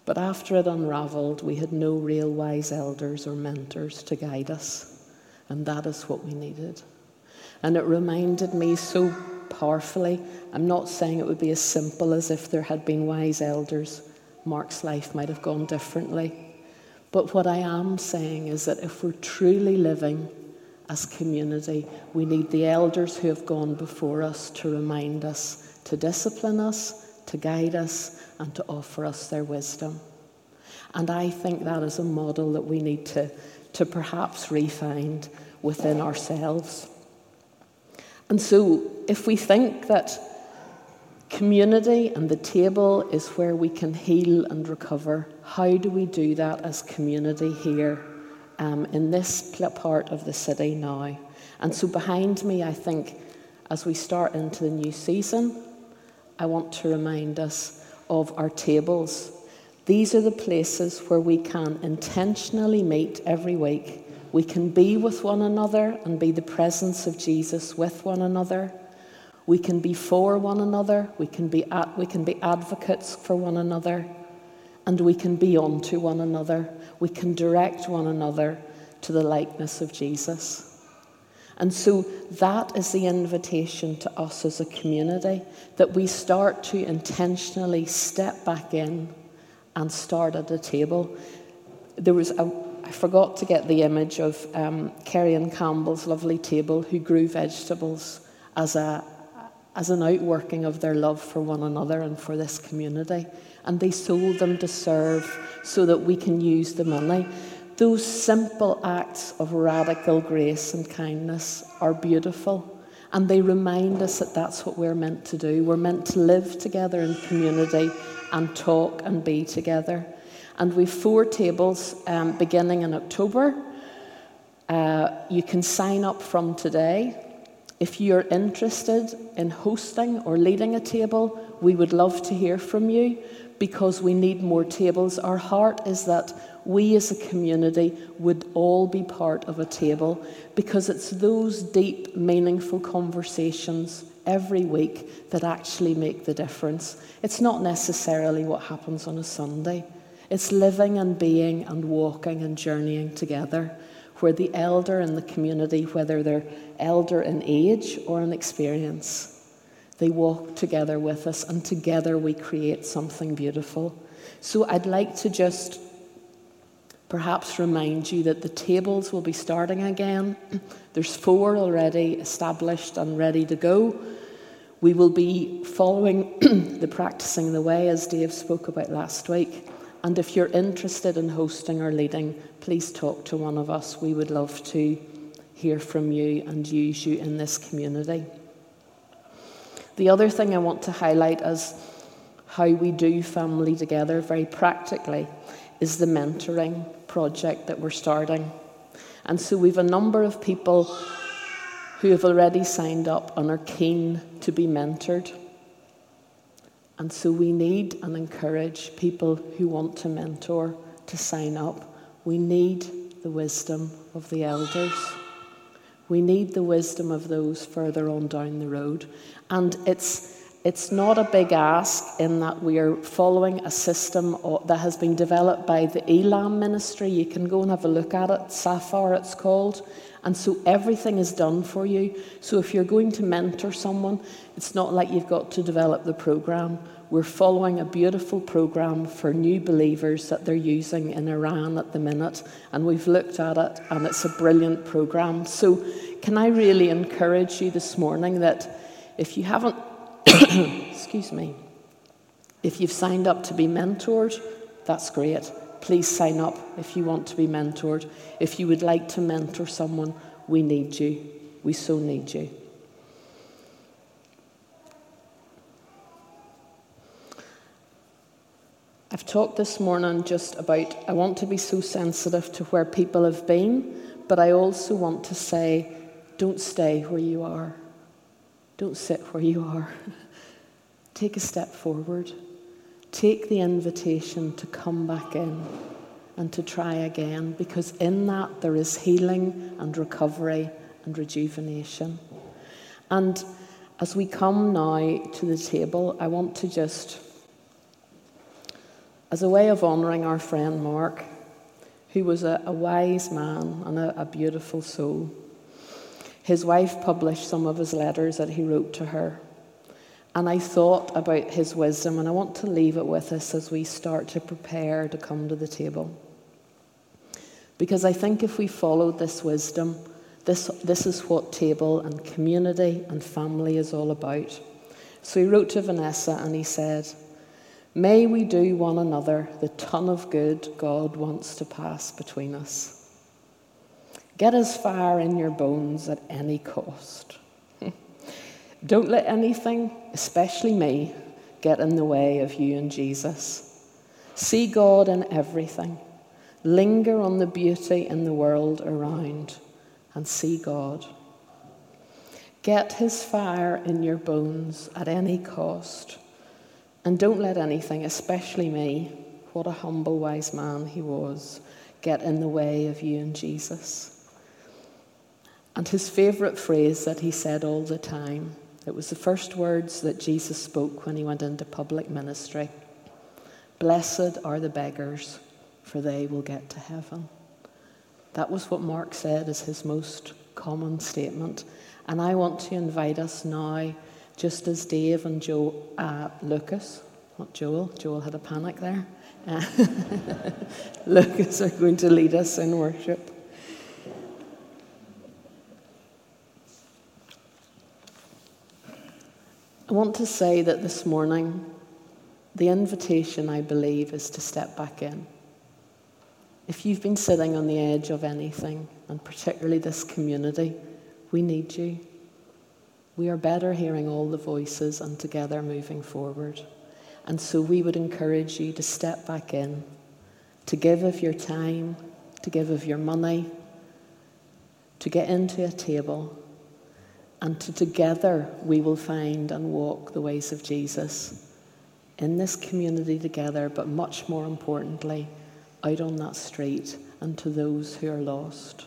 But 0.04 0.18
after 0.18 0.54
it 0.54 0.68
unravelled, 0.68 1.42
we 1.42 1.56
had 1.56 1.72
no 1.72 1.94
real 1.96 2.30
wise 2.30 2.70
elders 2.70 3.26
or 3.26 3.34
mentors 3.34 4.04
to 4.04 4.14
guide 4.14 4.52
us. 4.52 5.02
And 5.48 5.66
that 5.66 5.84
is 5.84 6.04
what 6.04 6.24
we 6.24 6.32
needed. 6.32 6.80
And 7.60 7.76
it 7.76 7.82
reminded 7.82 8.54
me 8.54 8.76
so 8.76 9.12
powerfully. 9.58 10.20
I'm 10.52 10.66
not 10.66 10.88
saying 10.88 11.18
it 11.18 11.26
would 11.26 11.38
be 11.38 11.50
as 11.50 11.60
simple 11.60 12.12
as 12.12 12.30
if 12.30 12.50
there 12.50 12.62
had 12.62 12.84
been 12.84 13.06
wise 13.06 13.40
elders. 13.40 14.02
Mark's 14.44 14.84
life 14.84 15.14
might 15.14 15.28
have 15.28 15.42
gone 15.42 15.66
differently. 15.66 16.32
But 17.12 17.34
what 17.34 17.46
I 17.46 17.58
am 17.58 17.98
saying 17.98 18.48
is 18.48 18.64
that 18.66 18.80
if 18.80 19.02
we're 19.02 19.12
truly 19.12 19.76
living 19.76 20.28
as 20.88 21.06
community, 21.06 21.86
we 22.14 22.24
need 22.24 22.50
the 22.50 22.66
elders 22.66 23.16
who 23.16 23.28
have 23.28 23.46
gone 23.46 23.74
before 23.74 24.22
us 24.22 24.50
to 24.50 24.72
remind 24.72 25.24
us, 25.24 25.80
to 25.84 25.96
discipline 25.96 26.60
us, 26.60 27.20
to 27.26 27.36
guide 27.36 27.74
us, 27.74 28.22
and 28.38 28.54
to 28.54 28.64
offer 28.68 29.04
us 29.04 29.28
their 29.28 29.44
wisdom. 29.44 30.00
And 30.94 31.10
I 31.10 31.30
think 31.30 31.64
that 31.64 31.82
is 31.82 31.98
a 31.98 32.04
model 32.04 32.52
that 32.52 32.64
we 32.64 32.80
need 32.80 33.06
to, 33.06 33.30
to 33.74 33.86
perhaps 33.86 34.50
refine 34.50 35.22
within 35.62 36.00
ourselves. 36.00 36.88
And 38.28 38.40
so, 38.40 38.82
if 39.08 39.26
we 39.26 39.36
think 39.36 39.86
that 39.86 40.18
community 41.30 42.08
and 42.08 42.28
the 42.28 42.36
table 42.36 43.08
is 43.10 43.28
where 43.30 43.54
we 43.54 43.68
can 43.68 43.94
heal 43.94 44.44
and 44.46 44.68
recover, 44.68 45.28
how 45.44 45.76
do 45.76 45.90
we 45.90 46.06
do 46.06 46.34
that 46.34 46.62
as 46.62 46.82
community 46.82 47.52
here 47.52 48.04
um, 48.58 48.86
in 48.86 49.10
this 49.10 49.54
part 49.76 50.08
of 50.10 50.24
the 50.24 50.32
city 50.32 50.74
now? 50.74 51.16
And 51.60 51.74
so, 51.74 51.86
behind 51.86 52.42
me, 52.42 52.64
I 52.64 52.72
think 52.72 53.16
as 53.70 53.84
we 53.84 53.94
start 53.94 54.34
into 54.34 54.64
the 54.64 54.70
new 54.70 54.92
season, 54.92 55.62
I 56.38 56.46
want 56.46 56.72
to 56.74 56.88
remind 56.88 57.40
us 57.40 57.84
of 58.10 58.36
our 58.36 58.50
tables. 58.50 59.32
These 59.86 60.14
are 60.14 60.20
the 60.20 60.32
places 60.32 60.98
where 61.08 61.20
we 61.20 61.38
can 61.38 61.78
intentionally 61.82 62.82
meet 62.82 63.20
every 63.24 63.56
week. 63.56 64.05
We 64.36 64.44
can 64.44 64.68
be 64.68 64.98
with 64.98 65.24
one 65.24 65.40
another 65.40 65.98
and 66.04 66.20
be 66.20 66.30
the 66.30 66.42
presence 66.42 67.06
of 67.06 67.16
Jesus 67.16 67.78
with 67.78 68.04
one 68.04 68.20
another. 68.20 68.70
We 69.46 69.58
can 69.58 69.80
be 69.80 69.94
for 69.94 70.36
one 70.36 70.60
another. 70.60 71.08
We 71.16 71.26
can 71.26 71.48
be, 71.48 71.64
at, 71.72 71.96
we 71.96 72.04
can 72.04 72.22
be 72.22 72.36
advocates 72.42 73.16
for 73.16 73.34
one 73.34 73.56
another. 73.56 74.04
And 74.84 75.00
we 75.00 75.14
can 75.14 75.36
be 75.36 75.56
unto 75.56 75.98
one 76.00 76.20
another. 76.20 76.68
We 77.00 77.08
can 77.08 77.32
direct 77.32 77.88
one 77.88 78.08
another 78.08 78.58
to 79.00 79.12
the 79.12 79.22
likeness 79.22 79.80
of 79.80 79.90
Jesus. 79.90 80.82
And 81.56 81.72
so 81.72 82.02
that 82.32 82.76
is 82.76 82.92
the 82.92 83.06
invitation 83.06 83.96
to 84.00 84.20
us 84.20 84.44
as 84.44 84.60
a 84.60 84.66
community 84.66 85.40
that 85.78 85.92
we 85.92 86.06
start 86.06 86.62
to 86.64 86.84
intentionally 86.84 87.86
step 87.86 88.44
back 88.44 88.74
in 88.74 89.14
and 89.74 89.90
start 89.90 90.36
at 90.36 90.46
the 90.46 90.58
table. 90.58 91.16
There 91.96 92.12
was 92.12 92.32
a, 92.32 92.65
I 92.86 92.92
forgot 92.92 93.36
to 93.38 93.44
get 93.44 93.66
the 93.66 93.82
image 93.82 94.20
of 94.20 94.46
um, 94.54 94.92
Kerry 95.04 95.34
and 95.34 95.52
Campbell's 95.52 96.06
lovely 96.06 96.38
table 96.38 96.82
who 96.82 97.00
grew 97.00 97.26
vegetables 97.26 98.20
as, 98.56 98.76
a, 98.76 99.02
as 99.74 99.90
an 99.90 100.04
outworking 100.04 100.64
of 100.64 100.78
their 100.78 100.94
love 100.94 101.20
for 101.20 101.40
one 101.40 101.64
another 101.64 102.02
and 102.02 102.16
for 102.16 102.36
this 102.36 102.60
community. 102.60 103.26
And 103.64 103.80
they 103.80 103.90
sold 103.90 104.38
them 104.38 104.56
to 104.58 104.68
serve 104.68 105.26
so 105.64 105.84
that 105.84 105.98
we 105.98 106.14
can 106.14 106.40
use 106.40 106.74
the 106.74 106.84
money. 106.84 107.26
Those 107.76 108.06
simple 108.06 108.80
acts 108.84 109.34
of 109.40 109.52
radical 109.52 110.20
grace 110.20 110.72
and 110.72 110.88
kindness 110.88 111.64
are 111.80 111.92
beautiful, 111.92 112.80
and 113.12 113.28
they 113.28 113.40
remind 113.40 114.00
us 114.00 114.20
that 114.20 114.32
that's 114.32 114.64
what 114.64 114.78
we're 114.78 114.94
meant 114.94 115.24
to 115.26 115.36
do. 115.36 115.64
We're 115.64 115.76
meant 115.76 116.06
to 116.06 116.20
live 116.20 116.60
together 116.60 117.00
in 117.00 117.16
community 117.22 117.90
and 118.32 118.54
talk 118.54 119.02
and 119.04 119.24
be 119.24 119.44
together. 119.44 120.06
And 120.58 120.74
we've 120.74 120.90
four 120.90 121.24
tables 121.24 121.94
um, 122.06 122.38
beginning 122.38 122.82
in 122.82 122.94
October. 122.94 123.54
Uh, 124.68 125.10
you 125.30 125.42
can 125.42 125.62
sign 125.62 126.04
up 126.04 126.22
from 126.22 126.54
today. 126.54 127.22
If 127.78 128.00
you're 128.00 128.22
interested 128.30 129.14
in 129.36 129.50
hosting 129.50 130.20
or 130.20 130.38
leading 130.38 130.74
a 130.74 130.80
table, 130.80 131.56
we 131.60 131.74
would 131.74 131.92
love 131.92 132.22
to 132.22 132.34
hear 132.34 132.58
from 132.58 132.88
you 132.88 133.18
because 133.58 134.02
we 134.02 134.14
need 134.14 134.42
more 134.42 134.64
tables. 134.64 135.18
Our 135.18 135.36
heart 135.36 135.86
is 135.86 136.06
that 136.06 136.32
we 136.64 136.96
as 136.96 137.10
a 137.10 137.28
community 137.28 137.96
would 138.18 138.44
all 138.54 138.86
be 138.86 139.02
part 139.02 139.44
of 139.44 139.58
a 139.58 139.64
table 139.64 140.24
because 140.54 140.88
it's 140.88 141.10
those 141.10 141.62
deep, 141.62 142.16
meaningful 142.16 142.80
conversations 142.80 144.04
every 144.26 144.64
week 144.64 145.30
that 145.30 145.44
actually 145.44 145.94
make 145.94 146.24
the 146.24 146.34
difference. 146.34 147.00
It's 147.22 147.40
not 147.40 147.62
necessarily 147.62 148.44
what 148.44 148.62
happens 148.62 149.06
on 149.06 149.18
a 149.18 149.24
Sunday, 149.24 149.84
it's 150.30 150.52
living 150.52 150.98
and 150.98 151.18
being 151.18 151.64
and 151.64 151.84
walking 151.84 152.42
and 152.42 152.58
journeying 152.58 153.14
together. 153.14 153.76
Where 154.20 154.32
the 154.32 154.54
elder 154.54 155.00
in 155.00 155.14
the 155.14 155.22
community, 155.22 155.82
whether 155.82 156.22
they're 156.22 156.44
elder 156.78 157.20
in 157.20 157.42
age 157.44 157.98
or 158.06 158.22
in 158.22 158.32
experience, 158.32 159.36
they 159.98 160.08
walk 160.08 160.56
together 160.56 160.98
with 160.98 161.26
us, 161.26 161.44
and 161.44 161.64
together 161.64 162.18
we 162.18 162.34
create 162.34 162.84
something 162.84 163.34
beautiful. 163.34 163.96
So 164.40 164.68
I'd 164.68 164.86
like 164.86 165.16
to 165.16 165.30
just 165.30 165.80
perhaps 167.08 167.58
remind 167.58 168.10
you 168.10 168.22
that 168.24 168.42
the 168.42 168.48
tables 168.48 169.12
will 169.12 169.20
be 169.20 169.32
starting 169.32 169.82
again. 169.82 170.36
There's 170.92 171.16
four 171.16 171.56
already 171.56 172.14
established 172.14 172.96
and 172.96 173.16
ready 173.16 173.44
to 173.46 173.56
go. 173.56 173.98
We 174.80 174.92
will 174.92 175.10
be 175.10 175.64
following 175.64 176.38
the 176.80 176.88
practicing 176.88 177.52
the 177.52 177.62
way 177.62 177.88
as 177.88 178.06
Dave 178.06 178.32
spoke 178.32 178.68
about 178.68 178.90
last 178.90 179.28
week. 179.28 179.68
And 180.02 180.18
if 180.18 180.36
you're 180.36 180.46
interested 180.46 181.16
in 181.16 181.28
hosting 181.28 181.82
or 181.82 181.92
leading, 181.92 182.40
please 182.60 182.92
talk 182.92 183.24
to 183.26 183.36
one 183.36 183.58
of 183.58 183.70
us. 183.70 184.00
We 184.00 184.14
would 184.14 184.30
love 184.30 184.62
to 184.64 184.98
hear 185.54 185.78
from 185.78 186.12
you 186.12 186.44
and 186.46 186.66
use 186.66 187.04
you 187.06 187.18
in 187.18 187.38
this 187.38 187.58
community. 187.58 188.24
The 189.96 190.10
other 190.10 190.28
thing 190.28 190.54
I 190.54 190.58
want 190.58 190.82
to 190.82 190.92
highlight 190.92 191.40
as 191.40 191.74
how 192.46 192.68
we 192.68 192.92
do 192.92 193.22
family 193.22 193.74
together 193.74 194.20
very 194.20 194.44
practically 194.44 195.26
is 195.80 195.98
the 195.98 196.06
mentoring 196.06 196.84
project 197.06 197.66
that 197.66 197.80
we're 197.80 197.90
starting. 197.90 198.50
And 199.24 199.40
so 199.40 199.56
we've 199.56 199.78
a 199.78 199.82
number 199.82 200.22
of 200.22 200.40
people 200.40 200.84
who 202.00 202.10
have 202.10 202.24
already 202.24 202.62
signed 202.62 203.08
up 203.08 203.36
and 203.36 203.50
are 203.50 203.58
keen 203.58 204.20
to 204.40 204.52
be 204.52 204.66
mentored. 204.66 205.32
And 206.98 207.12
so 207.12 207.30
we 207.30 207.52
need 207.52 207.98
and 208.02 208.16
encourage 208.16 208.96
people 208.96 209.36
who 209.36 209.68
want 209.68 209.96
to 209.98 210.08
mentor 210.08 210.74
to 211.06 211.16
sign 211.16 211.56
up. 211.56 211.94
We 212.24 212.38
need 212.38 213.22
the 213.22 213.30
wisdom 213.30 213.90
of 214.14 214.28
the 214.30 214.44
elders. 214.44 215.12
We 216.08 216.20
need 216.20 216.54
the 216.54 216.62
wisdom 216.62 217.10
of 217.10 217.28
those 217.28 217.66
further 217.66 218.08
on 218.08 218.28
down 218.28 218.60
the 218.60 218.68
road. 218.68 219.06
And 219.50 219.76
it's 219.86 220.35
it's 220.66 220.90
not 220.90 221.16
a 221.16 221.22
big 221.22 221.52
ask 221.52 222.18
in 222.18 222.40
that 222.40 222.60
we 222.60 222.78
are 222.78 222.96
following 222.96 223.64
a 223.64 223.70
system 223.70 224.36
that 224.64 224.78
has 224.78 224.96
been 224.96 225.14
developed 225.14 225.64
by 225.64 225.86
the 225.86 226.02
Elam 226.10 226.58
ministry. 226.58 227.08
You 227.08 227.24
can 227.24 227.46
go 227.46 227.62
and 227.62 227.70
have 227.70 227.84
a 227.84 227.88
look 227.88 228.14
at 228.14 228.30
it. 228.30 228.50
Sapphire, 228.50 229.14
it's 229.14 229.32
called. 229.32 229.88
And 230.24 230.36
so 230.36 230.56
everything 230.66 231.18
is 231.18 231.30
done 231.30 231.62
for 231.62 231.86
you. 231.86 232.20
So 232.40 232.58
if 232.58 232.74
you're 232.74 232.82
going 232.82 233.12
to 233.12 233.22
mentor 233.22 233.70
someone, 233.70 234.18
it's 234.56 234.74
not 234.74 234.92
like 234.92 235.08
you've 235.08 235.28
got 235.28 235.52
to 235.52 235.62
develop 235.62 236.02
the 236.02 236.12
program. 236.12 236.80
We're 237.10 237.22
following 237.22 237.78
a 237.78 237.84
beautiful 237.84 238.40
program 238.40 239.06
for 239.06 239.32
new 239.32 239.60
believers 239.60 240.30
that 240.30 240.44
they're 240.44 240.56
using 240.56 241.12
in 241.12 241.28
Iran 241.28 241.78
at 241.78 241.92
the 241.92 242.00
minute. 242.00 242.42
And 242.72 242.84
we've 242.84 243.06
looked 243.06 243.38
at 243.38 243.56
it, 243.56 243.80
and 243.90 244.04
it's 244.04 244.24
a 244.24 244.30
brilliant 244.30 244.84
program. 244.84 245.46
So, 245.46 245.84
can 246.22 246.36
I 246.36 246.48
really 246.48 246.88
encourage 246.88 247.60
you 247.60 247.70
this 247.70 247.96
morning 247.96 248.40
that 248.40 248.80
if 249.16 249.36
you 249.36 249.44
haven't 249.44 249.76
excuse 250.90 251.32
me, 251.32 251.54
if 252.62 252.80
you've 252.80 252.92
signed 252.92 253.26
up 253.26 253.44
to 253.44 253.54
be 253.54 253.66
mentored, 253.66 254.34
that's 254.84 255.10
great. 255.10 255.50
Please 255.80 256.08
sign 256.08 256.40
up 256.40 256.56
if 256.78 256.96
you 256.96 257.04
want 257.04 257.28
to 257.28 257.36
be 257.36 257.46
mentored. 257.46 258.10
If 258.40 258.58
you 258.58 258.66
would 258.66 258.82
like 258.82 259.08
to 259.10 259.20
mentor 259.20 259.66
someone, 259.66 260.14
we 260.48 260.62
need 260.62 260.98
you. 260.98 261.24
We 261.62 261.72
so 261.72 261.98
need 261.98 262.32
you. 262.34 262.50
I've 269.12 269.24
talked 269.24 269.56
this 269.56 269.78
morning 269.78 270.24
just 270.24 270.56
about 270.56 270.94
I 271.08 271.12
want 271.12 271.38
to 271.38 271.46
be 271.46 271.56
so 271.56 271.80
sensitive 271.80 272.52
to 272.54 272.64
where 272.64 272.84
people 272.84 273.24
have 273.24 273.46
been, 273.46 274.02
but 274.26 274.40
I 274.40 274.50
also 274.50 274.96
want 274.96 275.24
to 275.24 275.34
say 275.34 275.96
don't 276.36 276.60
stay 276.60 277.02
where 277.02 277.20
you 277.20 277.42
are. 277.42 277.76
Don't 278.76 278.96
sit 278.96 279.20
where 279.32 279.42
you 279.42 279.64
are. 279.64 279.88
Take 281.14 281.36
a 281.36 281.40
step 281.40 281.68
forward. 281.68 282.30
Take 283.10 283.48
the 283.48 283.60
invitation 283.60 284.54
to 284.56 284.66
come 284.66 285.06
back 285.06 285.34
in 285.34 285.64
and 286.36 286.52
to 286.52 286.62
try 286.62 286.94
again, 286.94 287.52
because 287.52 287.92
in 287.96 288.26
that 288.26 288.60
there 288.60 288.76
is 288.76 288.98
healing 288.98 289.74
and 289.78 289.96
recovery 289.96 290.70
and 291.06 291.16
rejuvenation. 291.16 292.18
And 293.10 293.42
as 294.00 294.14
we 294.14 294.26
come 294.26 294.74
now 294.74 295.24
to 295.32 295.46
the 295.46 295.56
table, 295.56 296.16
I 296.20 296.26
want 296.26 296.56
to 296.56 296.68
just, 296.68 297.18
as 299.30 299.42
a 299.42 299.48
way 299.48 299.70
of 299.70 299.82
honouring 299.82 300.26
our 300.26 300.38
friend 300.38 300.84
Mark, 300.84 301.24
who 302.10 302.24
was 302.24 302.42
a, 302.42 302.60
a 302.66 302.72
wise 302.72 303.30
man 303.30 303.82
and 303.86 303.98
a, 303.98 304.20
a 304.20 304.24
beautiful 304.26 304.82
soul, 304.82 305.30
his 306.46 306.64
wife 306.64 307.00
published 307.00 307.48
some 307.48 307.66
of 307.66 307.76
his 307.76 307.92
letters 307.92 308.36
that 308.36 308.50
he 308.50 308.62
wrote 308.62 308.92
to 308.92 309.06
her. 309.06 309.40
And 310.32 310.48
I 310.48 310.60
thought 310.60 311.10
about 311.16 311.50
his 311.50 311.74
wisdom, 311.74 312.20
and 312.20 312.28
I 312.28 312.30
want 312.30 312.54
to 312.56 312.68
leave 312.68 312.96
it 312.96 313.04
with 313.04 313.32
us 313.32 313.52
as 313.52 313.72
we 313.72 313.82
start 313.82 314.28
to 314.28 314.40
prepare 314.40 315.08
to 315.08 315.18
come 315.18 315.48
to 315.48 315.56
the 315.56 315.66
table. 315.66 316.16
Because 317.78 318.04
I 318.04 318.12
think 318.12 318.44
if 318.44 318.58
we 318.58 318.68
followed 318.68 319.18
this 319.18 319.42
wisdom, 319.42 319.96
this, 320.44 320.68
this 320.84 321.04
is 321.04 321.22
what 321.22 321.52
table 321.52 321.98
and 322.02 322.24
community 322.24 323.04
and 323.08 323.24
family 323.24 323.76
is 323.76 323.92
all 323.92 324.12
about. 324.12 324.60
So 325.22 325.40
he 325.40 325.46
wrote 325.46 325.70
to 325.70 325.82
Vanessa 325.82 326.38
and 326.44 326.54
he 326.54 326.62
said, 326.62 327.08
May 327.92 328.28
we 328.28 328.44
do 328.44 328.76
one 328.76 328.98
another 328.98 329.48
the 329.60 329.70
ton 329.70 330.08
of 330.08 330.30
good 330.30 330.68
God 330.78 331.16
wants 331.16 331.56
to 331.56 331.64
pass 331.64 332.12
between 332.12 332.54
us. 332.54 332.95
Get 334.36 334.54
as 334.54 334.76
fire 334.76 335.18
in 335.18 335.38
your 335.38 335.50
bones 335.50 336.08
at 336.08 336.22
any 336.28 336.58
cost. 336.58 337.38
Don't 338.86 339.08
let 339.08 339.26
anything, 339.26 339.90
especially 340.12 340.74
me, 340.74 341.14
get 341.62 341.80
in 341.80 341.96
the 341.96 342.04
way 342.04 342.40
of 342.40 342.54
you 342.54 342.76
and 342.76 342.92
Jesus. 342.92 343.84
See 344.34 344.66
God 344.66 345.08
in 345.08 345.32
everything. 345.32 345.98
Linger 346.64 347.20
on 347.20 347.38
the 347.38 347.46
beauty 347.46 348.06
in 348.06 348.24
the 348.24 348.34
world 348.34 348.82
around 348.82 349.56
and 350.14 350.28
see 350.28 350.58
God. 350.58 351.06
Get 352.62 352.94
his 352.94 353.22
fire 353.22 353.76
in 353.76 354.02
your 354.02 354.16
bones 354.16 354.90
at 354.96 355.08
any 355.08 355.38
cost. 355.38 356.18
And 357.04 357.18
don't 357.18 357.38
let 357.38 357.56
anything, 357.56 358.04
especially 358.04 358.68
me, 358.68 359.12
what 359.52 359.66
a 359.66 359.70
humble, 359.70 360.18
wise 360.18 360.52
man 360.52 360.84
he 360.84 361.00
was, 361.00 361.60
get 362.02 362.20
in 362.20 362.40
the 362.40 362.48
way 362.48 362.88
of 362.88 363.00
you 363.00 363.20
and 363.20 363.34
Jesus. 363.34 364.15
And 365.76 365.86
his 365.86 366.08
favourite 366.08 366.58
phrase 366.58 367.04
that 367.04 367.20
he 367.20 367.30
said 367.30 367.62
all 367.62 367.82
the 367.82 367.98
time, 367.98 368.56
it 368.86 368.94
was 368.94 369.10
the 369.10 369.14
first 369.16 369.56
words 369.56 370.00
that 370.00 370.18
Jesus 370.18 370.60
spoke 370.60 371.04
when 371.04 371.16
he 371.16 371.24
went 371.24 371.42
into 371.42 371.64
public 371.64 372.10
ministry 372.10 372.70
Blessed 373.78 374.38
are 374.42 374.58
the 374.58 374.70
beggars, 374.70 375.38
for 375.82 376.00
they 376.00 376.26
will 376.26 376.40
get 376.40 376.70
to 376.70 376.80
heaven. 376.80 377.28
That 378.32 378.50
was 378.50 378.70
what 378.70 378.80
Mark 378.80 379.12
said 379.12 379.50
as 379.50 379.60
his 379.60 379.84
most 379.84 380.32
common 380.54 380.98
statement. 380.98 381.64
And 382.08 382.22
I 382.22 382.34
want 382.36 382.58
to 382.60 382.74
invite 382.74 383.18
us 383.18 383.44
now, 383.44 383.94
just 384.34 384.66
as 384.66 384.86
Dave 384.86 385.26
and 385.26 385.42
Joe, 385.42 385.74
uh, 385.98 386.30
Lucas, 386.40 387.02
not 387.38 387.52
Joel, 387.52 387.88
Joel 387.98 388.22
had 388.22 388.34
a 388.34 388.38
panic 388.38 388.76
there, 388.76 389.06
Lucas 391.06 391.60
are 391.60 391.68
going 391.68 391.98
to 391.98 392.08
lead 392.08 392.34
us 392.34 392.56
in 392.56 392.78
worship. 392.78 393.35
I 399.88 399.92
want 399.92 400.16
to 400.16 400.26
say 400.26 400.62
that 400.62 400.82
this 400.82 401.06
morning, 401.06 401.64
the 402.56 402.66
invitation, 402.68 403.48
I 403.48 403.60
believe, 403.60 404.12
is 404.12 404.28
to 404.30 404.40
step 404.40 404.76
back 404.76 405.00
in. 405.00 405.24
If 406.66 406.84
you've 406.84 407.00
been 407.00 407.16
sitting 407.16 407.54
on 407.54 407.68
the 407.68 407.78
edge 407.78 408.10
of 408.10 408.24
anything, 408.24 408.88
and 409.08 409.22
particularly 409.22 409.78
this 409.78 410.02
community, 410.02 410.74
we 411.30 411.40
need 411.40 411.76
you. 411.76 412.00
We 413.16 413.28
are 413.28 413.36
better 413.36 413.72
hearing 413.72 414.08
all 414.08 414.28
the 414.28 414.36
voices 414.36 415.00
and 415.00 415.16
together 415.20 415.62
moving 415.62 416.02
forward. 416.02 416.60
And 417.26 417.40
so 417.40 417.60
we 417.60 417.82
would 417.82 417.96
encourage 417.96 418.58
you 418.58 418.72
to 418.72 418.82
step 418.82 419.24
back 419.24 419.54
in, 419.54 419.84
to 420.66 420.74
give 420.74 421.04
of 421.04 421.22
your 421.22 421.32
time, 421.32 421.96
to 422.42 422.50
give 422.50 422.70
of 422.70 422.84
your 422.84 422.98
money, 422.98 423.48
to 424.98 425.08
get 425.08 425.28
into 425.28 425.64
a 425.64 425.70
table 425.70 426.36
And 427.42 427.60
to 427.60 427.72
together 427.72 428.48
we 428.62 428.80
will 428.80 428.96
find 428.96 429.52
and 429.52 429.72
walk 429.72 430.12
the 430.12 430.20
ways 430.20 430.52
of 430.52 430.62
Jesus 430.62 431.46
in 432.18 432.38
this 432.38 432.56
community 432.56 433.18
together, 433.18 433.68
but 433.68 433.88
much 433.88 434.28
more 434.28 434.46
importantly, 434.46 435.28
out 435.84 436.00
on 436.00 436.16
that 436.16 436.36
street 436.36 436.96
and 437.20 437.36
to 437.38 437.50
those 437.50 437.96
who 437.96 438.10
are 438.10 438.22
lost 438.22 438.86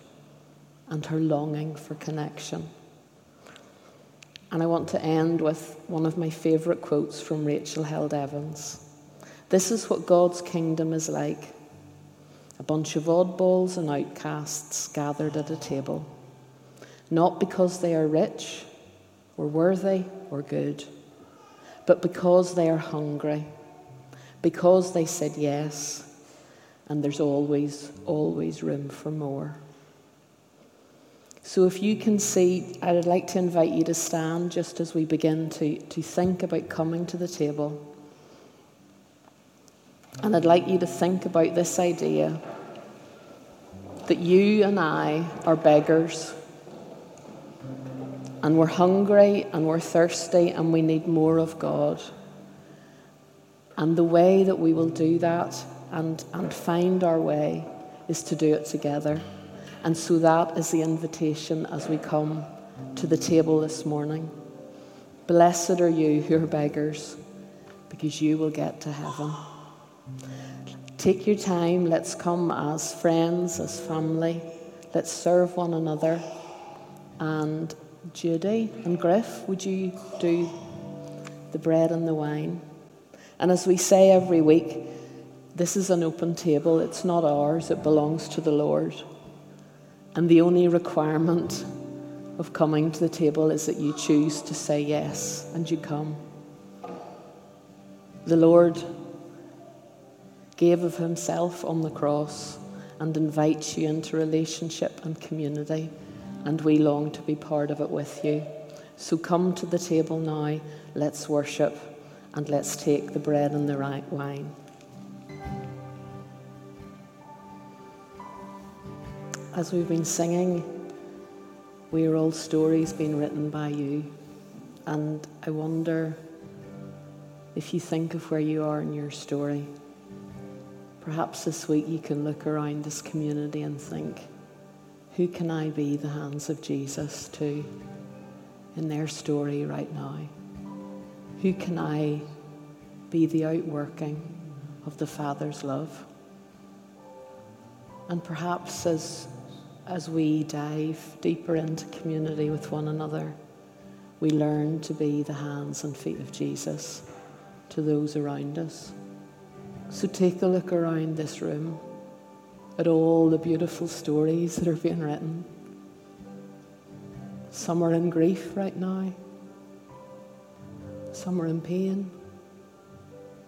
and 0.89 1.05
are 1.07 1.19
longing 1.19 1.75
for 1.75 1.95
connection. 1.95 2.67
And 4.51 4.63
I 4.63 4.65
want 4.65 4.87
to 4.89 5.01
end 5.01 5.41
with 5.41 5.79
one 5.87 6.07
of 6.07 6.17
my 6.17 6.29
favourite 6.29 6.81
quotes 6.81 7.21
from 7.21 7.45
Rachel 7.45 7.83
Held 7.83 8.13
Evans. 8.13 8.83
This 9.49 9.71
is 9.71 9.89
what 9.89 10.07
God's 10.07 10.41
kingdom 10.41 10.93
is 10.93 11.07
like 11.07 11.53
a 12.57 12.63
bunch 12.63 12.95
of 12.95 13.03
oddballs 13.03 13.77
and 13.77 13.89
outcasts 13.89 14.89
gathered 14.89 15.37
at 15.37 15.49
a 15.49 15.55
table, 15.55 16.05
not 17.09 17.39
because 17.39 17.81
they 17.81 17.95
are 17.95 18.07
rich 18.07 18.63
or 19.37 19.47
worthy 19.47 20.03
or 20.29 20.41
good, 20.41 20.83
but 21.85 22.01
because 22.01 22.55
they 22.55 22.69
are 22.69 22.77
hungry, 22.77 23.45
because 24.41 24.93
they 24.93 25.05
said 25.05 25.31
yes, 25.37 26.05
and 26.87 27.03
there's 27.03 27.19
always, 27.19 27.91
always 28.05 28.63
room 28.63 28.89
for 28.89 29.11
more. 29.11 29.55
So, 31.41 31.65
if 31.65 31.81
you 31.81 31.95
can 31.95 32.19
see, 32.19 32.77
I 32.81 32.91
would 32.91 33.07
like 33.07 33.25
to 33.27 33.39
invite 33.39 33.71
you 33.71 33.83
to 33.85 33.93
stand 33.93 34.51
just 34.51 34.79
as 34.79 34.93
we 34.93 35.05
begin 35.05 35.49
to, 35.51 35.79
to 35.79 36.01
think 36.01 36.43
about 36.43 36.69
coming 36.69 37.07
to 37.07 37.17
the 37.17 37.27
table. 37.27 37.95
And 40.21 40.35
I'd 40.35 40.45
like 40.45 40.67
you 40.67 40.77
to 40.79 40.85
think 40.85 41.25
about 41.25 41.55
this 41.55 41.79
idea 41.79 42.39
that 44.07 44.19
you 44.19 44.63
and 44.63 44.79
I 44.79 45.25
are 45.45 45.55
beggars. 45.55 46.33
And 48.41 48.57
we're 48.57 48.67
hungry 48.67 49.45
and 49.51 49.65
we're 49.65 49.79
thirsty 49.79 50.49
and 50.49 50.71
we 50.71 50.81
need 50.81 51.07
more 51.07 51.39
of 51.39 51.59
God. 51.59 52.01
And 53.77 53.97
the 53.97 54.03
way 54.03 54.43
that 54.43 54.59
we 54.59 54.73
will 54.73 54.89
do 54.89 55.19
that 55.19 55.61
and, 55.91 56.23
and 56.33 56.53
find 56.53 57.03
our 57.03 57.19
way 57.19 57.65
is 58.07 58.23
to 58.23 58.35
do 58.35 58.53
it 58.53 58.65
together. 58.65 59.21
And 59.83 59.95
so 59.95 60.19
that 60.19 60.57
is 60.57 60.71
the 60.71 60.81
invitation 60.81 61.65
as 61.67 61.87
we 61.87 61.97
come 61.97 62.45
to 62.95 63.07
the 63.07 63.17
table 63.17 63.61
this 63.61 63.85
morning. 63.85 64.29
Blessed 65.27 65.79
are 65.79 65.89
you 65.89 66.21
who 66.21 66.35
are 66.35 66.47
beggars, 66.47 67.15
because 67.89 68.21
you 68.21 68.37
will 68.37 68.49
get 68.49 68.81
to 68.81 68.91
heaven. 68.91 69.31
Take 70.97 71.27
your 71.27 71.37
time. 71.37 71.85
Let's 71.85 72.15
come 72.15 72.51
as 72.51 72.93
friends, 72.93 73.59
as 73.59 73.79
family. 73.79 74.41
Let's 74.93 75.11
serve 75.11 75.55
one 75.55 75.73
another. 75.73 76.21
And 77.19 77.73
Judy 78.13 78.71
and 78.85 78.99
Griff, 78.99 79.47
would 79.47 79.63
you 79.63 79.91
do 80.19 80.49
the 81.51 81.59
bread 81.59 81.91
and 81.91 82.07
the 82.07 82.13
wine? 82.13 82.61
And 83.39 83.51
as 83.51 83.67
we 83.67 83.77
say 83.77 84.11
every 84.11 84.41
week, 84.41 84.77
this 85.55 85.75
is 85.75 85.89
an 85.89 86.03
open 86.03 86.35
table. 86.35 86.79
It's 86.79 87.03
not 87.03 87.23
ours, 87.23 87.71
it 87.71 87.83
belongs 87.83 88.29
to 88.29 88.41
the 88.41 88.51
Lord. 88.51 88.95
And 90.15 90.29
the 90.29 90.41
only 90.41 90.67
requirement 90.67 91.65
of 92.37 92.53
coming 92.53 92.91
to 92.91 92.99
the 92.99 93.09
table 93.09 93.51
is 93.51 93.65
that 93.65 93.77
you 93.77 93.95
choose 93.97 94.41
to 94.43 94.53
say 94.53 94.79
yes 94.79 95.49
and 95.53 95.69
you 95.69 95.77
come. 95.77 96.15
The 98.25 98.37
Lord 98.37 98.81
gave 100.55 100.83
of 100.83 100.97
himself 100.97 101.65
on 101.65 101.81
the 101.81 101.89
cross 101.89 102.57
and 102.99 103.15
invites 103.15 103.77
you 103.77 103.87
into 103.87 104.17
relationship 104.17 105.03
and 105.05 105.19
community, 105.19 105.89
and 106.45 106.61
we 106.61 106.77
long 106.77 107.11
to 107.11 107.21
be 107.21 107.35
part 107.35 107.71
of 107.71 107.81
it 107.81 107.89
with 107.89 108.23
you. 108.23 108.45
So 108.97 109.17
come 109.17 109.53
to 109.55 109.65
the 109.65 109.79
table 109.79 110.19
now, 110.19 110.59
let's 110.95 111.29
worship, 111.29 111.77
and 112.33 112.47
let's 112.49 112.75
take 112.75 113.13
the 113.13 113.19
bread 113.19 113.51
and 113.51 113.67
the 113.67 113.77
right 113.77 114.03
wine. 114.11 114.55
as 119.59 119.73
we've 119.73 119.89
been 119.89 120.05
singing, 120.05 120.63
we 121.91 122.05
are 122.05 122.15
all 122.15 122.31
stories 122.31 122.93
being 122.93 123.19
written 123.19 123.49
by 123.49 123.67
you. 123.67 124.09
And 124.85 125.27
I 125.45 125.49
wonder 125.49 126.15
if 127.55 127.73
you 127.73 127.81
think 127.81 128.13
of 128.13 128.31
where 128.31 128.39
you 128.39 128.63
are 128.63 128.79
in 128.79 128.93
your 128.93 129.11
story. 129.11 129.67
Perhaps 131.01 131.43
this 131.43 131.67
week 131.67 131.89
you 131.89 131.99
can 131.99 132.23
look 132.23 132.47
around 132.47 132.85
this 132.85 133.01
community 133.01 133.63
and 133.63 133.81
think, 133.81 134.21
who 135.19 135.27
can 135.27 135.51
I 135.51 135.69
be 135.69 135.97
the 135.97 136.07
hands 136.07 136.49
of 136.49 136.61
Jesus 136.61 137.27
to 137.33 137.65
in 138.77 138.87
their 138.87 139.05
story 139.05 139.65
right 139.65 139.93
now? 139.93 140.17
Who 141.41 141.51
can 141.51 141.77
I 141.77 142.21
be 143.09 143.25
the 143.25 143.43
outworking 143.43 144.17
of 144.85 144.97
the 144.97 145.05
Father's 145.05 145.61
love? 145.61 146.05
And 148.07 148.23
perhaps 148.23 148.85
as 148.85 149.27
as 149.87 150.09
we 150.09 150.45
dive 150.45 151.17
deeper 151.19 151.57
into 151.57 151.83
community 151.87 152.49
with 152.49 152.71
one 152.71 152.87
another, 152.87 153.33
we 154.21 154.29
learn 154.29 154.79
to 154.79 154.93
be 154.93 155.23
the 155.23 155.33
hands 155.33 155.83
and 155.83 155.97
feet 155.97 156.21
of 156.21 156.31
Jesus 156.31 157.01
to 157.67 157.81
those 157.81 158.15
around 158.15 158.57
us. 158.57 158.93
So 159.89 160.07
take 160.07 160.41
a 160.43 160.47
look 160.47 160.71
around 160.71 161.17
this 161.17 161.41
room 161.41 161.77
at 162.79 162.87
all 162.87 163.29
the 163.29 163.37
beautiful 163.37 163.89
stories 163.89 164.55
that 164.55 164.67
are 164.67 164.75
being 164.75 165.01
written. 165.01 165.43
Some 167.51 167.83
are 167.83 167.93
in 167.93 168.09
grief 168.09 168.55
right 168.55 168.75
now, 168.75 169.13
some 171.11 171.41
are 171.41 171.47
in 171.47 171.59
pain, 171.59 172.09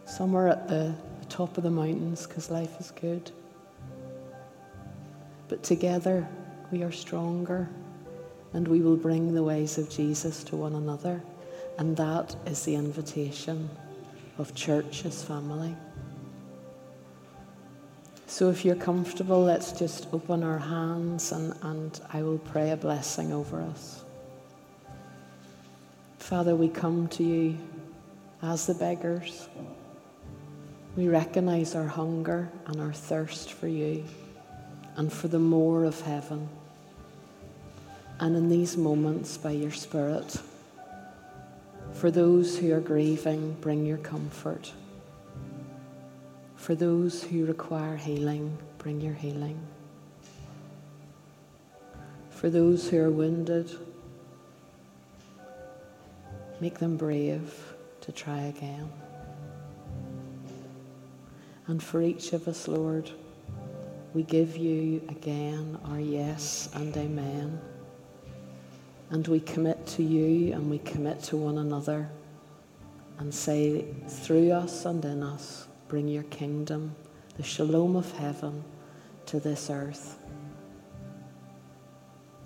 some 0.06 0.36
are 0.36 0.50
at 0.50 0.68
the, 0.68 0.94
the 1.22 1.26
top 1.30 1.58
of 1.58 1.64
the 1.64 1.72
mountains 1.72 2.28
because 2.28 2.52
life 2.52 2.78
is 2.82 2.92
good. 2.92 3.32
But 5.48 5.64
together 5.64 6.28
we 6.70 6.84
are 6.84 6.92
stronger 6.92 7.70
and 8.54 8.68
we 8.68 8.82
will 8.82 8.98
bring 8.98 9.34
the 9.34 9.44
ways 9.44 9.78
of 9.78 9.90
Jesus 9.90 10.44
to 10.46 10.58
one 10.58 10.76
another. 10.76 11.24
And 11.78 11.96
that 11.96 12.36
is 12.46 12.66
the 12.66 12.76
invitation 12.76 13.70
of 14.38 14.54
church 14.56 15.06
as 15.06 15.24
family. 15.24 15.74
So 18.32 18.50
if 18.50 18.64
you're 18.64 18.78
comfortable, 18.78 19.44
let's 19.44 19.74
just 19.74 20.08
open 20.14 20.42
our 20.42 20.58
hands 20.58 21.34
and, 21.34 21.54
and 21.64 22.00
I 22.14 22.24
will 22.24 22.38
pray 22.38 22.72
a 22.72 22.78
blessing 22.78 23.34
over 23.34 23.62
us. 23.62 24.06
Father, 26.18 26.56
we 26.56 26.70
come 26.70 27.10
to 27.10 27.26
you 27.26 27.58
as 28.42 28.68
the 28.68 28.74
beggars. 28.74 29.50
We 30.96 31.10
recognize 31.10 31.76
our 31.76 31.88
hunger 31.88 32.50
and 32.68 32.80
our 32.80 32.94
thirst 32.94 33.52
for 33.52 33.68
you 33.68 34.06
and 34.96 35.12
for 35.12 35.28
the 35.28 35.38
more 35.38 35.84
of 35.84 36.00
heaven. 36.00 36.48
And 38.22 38.38
in 38.38 38.48
these 38.48 38.78
moments, 38.78 39.36
by 39.36 39.52
your 39.52 39.72
Spirit, 39.74 40.38
for 41.92 42.10
those 42.10 42.58
who 42.58 42.74
are 42.74 42.80
grieving, 42.80 43.58
bring 43.60 43.86
your 43.86 43.98
comfort. 43.98 44.72
For 46.62 46.76
those 46.76 47.24
who 47.24 47.48
require 47.48 47.98
healing, 47.98 48.56
bring 48.78 49.02
your 49.02 49.16
healing. 49.16 49.60
For 52.30 52.52
those 52.52 52.88
who 52.88 53.00
are 53.00 53.10
wounded, 53.10 53.72
make 56.60 56.78
them 56.78 56.98
brave 56.98 57.52
to 58.02 58.12
try 58.12 58.42
again. 58.42 58.88
And 61.66 61.82
for 61.82 62.04
each 62.04 62.32
of 62.32 62.48
us, 62.48 62.68
Lord, 62.68 63.10
we 64.14 64.22
give 64.22 64.56
you 64.56 65.02
again 65.10 65.80
our 65.86 66.00
yes 66.00 66.70
and 66.76 66.96
amen. 66.96 67.60
And 69.10 69.28
we 69.28 69.40
commit 69.40 69.88
to 69.98 70.04
you 70.04 70.54
and 70.54 70.70
we 70.70 70.78
commit 70.78 71.24
to 71.24 71.38
one 71.38 71.58
another 71.58 72.08
and 73.18 73.34
say, 73.34 73.88
through 74.08 74.52
us 74.52 74.86
and 74.86 75.04
in 75.04 75.24
us, 75.24 75.68
bring 75.92 76.08
your 76.08 76.24
kingdom, 76.24 76.96
the 77.36 77.44
shalom 77.44 77.98
of 77.98 78.10
heaven, 78.14 78.64
to 79.26 79.42
this 79.42 79.70
earth. 79.70 80.18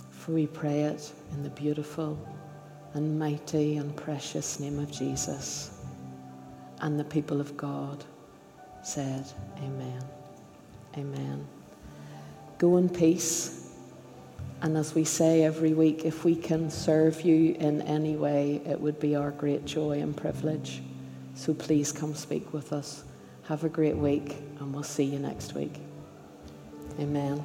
For 0.09 0.31
we 0.31 0.47
pray 0.47 0.81
it 0.81 1.13
in 1.31 1.43
the 1.43 1.51
beautiful 1.51 2.17
and 2.95 3.19
mighty 3.19 3.77
and 3.77 3.95
precious 3.95 4.59
name 4.59 4.79
of 4.79 4.91
Jesus. 4.91 5.77
And 6.81 6.99
the 6.99 7.03
people 7.03 7.39
of 7.39 7.55
God 7.55 8.03
said, 8.81 9.27
Amen. 9.59 10.03
Amen. 10.97 11.45
Go 12.57 12.77
in 12.77 12.89
peace. 12.89 13.69
And 14.63 14.75
as 14.75 14.95
we 14.95 15.03
say 15.03 15.43
every 15.43 15.75
week, 15.75 16.03
if 16.03 16.25
we 16.25 16.35
can 16.35 16.71
serve 16.71 17.21
you 17.21 17.53
in 17.59 17.83
any 17.83 18.15
way, 18.15 18.63
it 18.65 18.81
would 18.81 18.99
be 18.99 19.15
our 19.15 19.29
great 19.29 19.65
joy 19.65 19.99
and 19.99 20.17
privilege. 20.17 20.81
So 21.35 21.53
please 21.53 21.91
come 21.91 22.15
speak 22.15 22.51
with 22.51 22.73
us. 22.73 23.03
Have 23.47 23.63
a 23.63 23.69
great 23.69 23.95
week, 23.95 24.37
and 24.59 24.73
we'll 24.73 24.81
see 24.81 25.03
you 25.03 25.19
next 25.19 25.53
week. 25.53 25.75
Amen. 26.99 27.43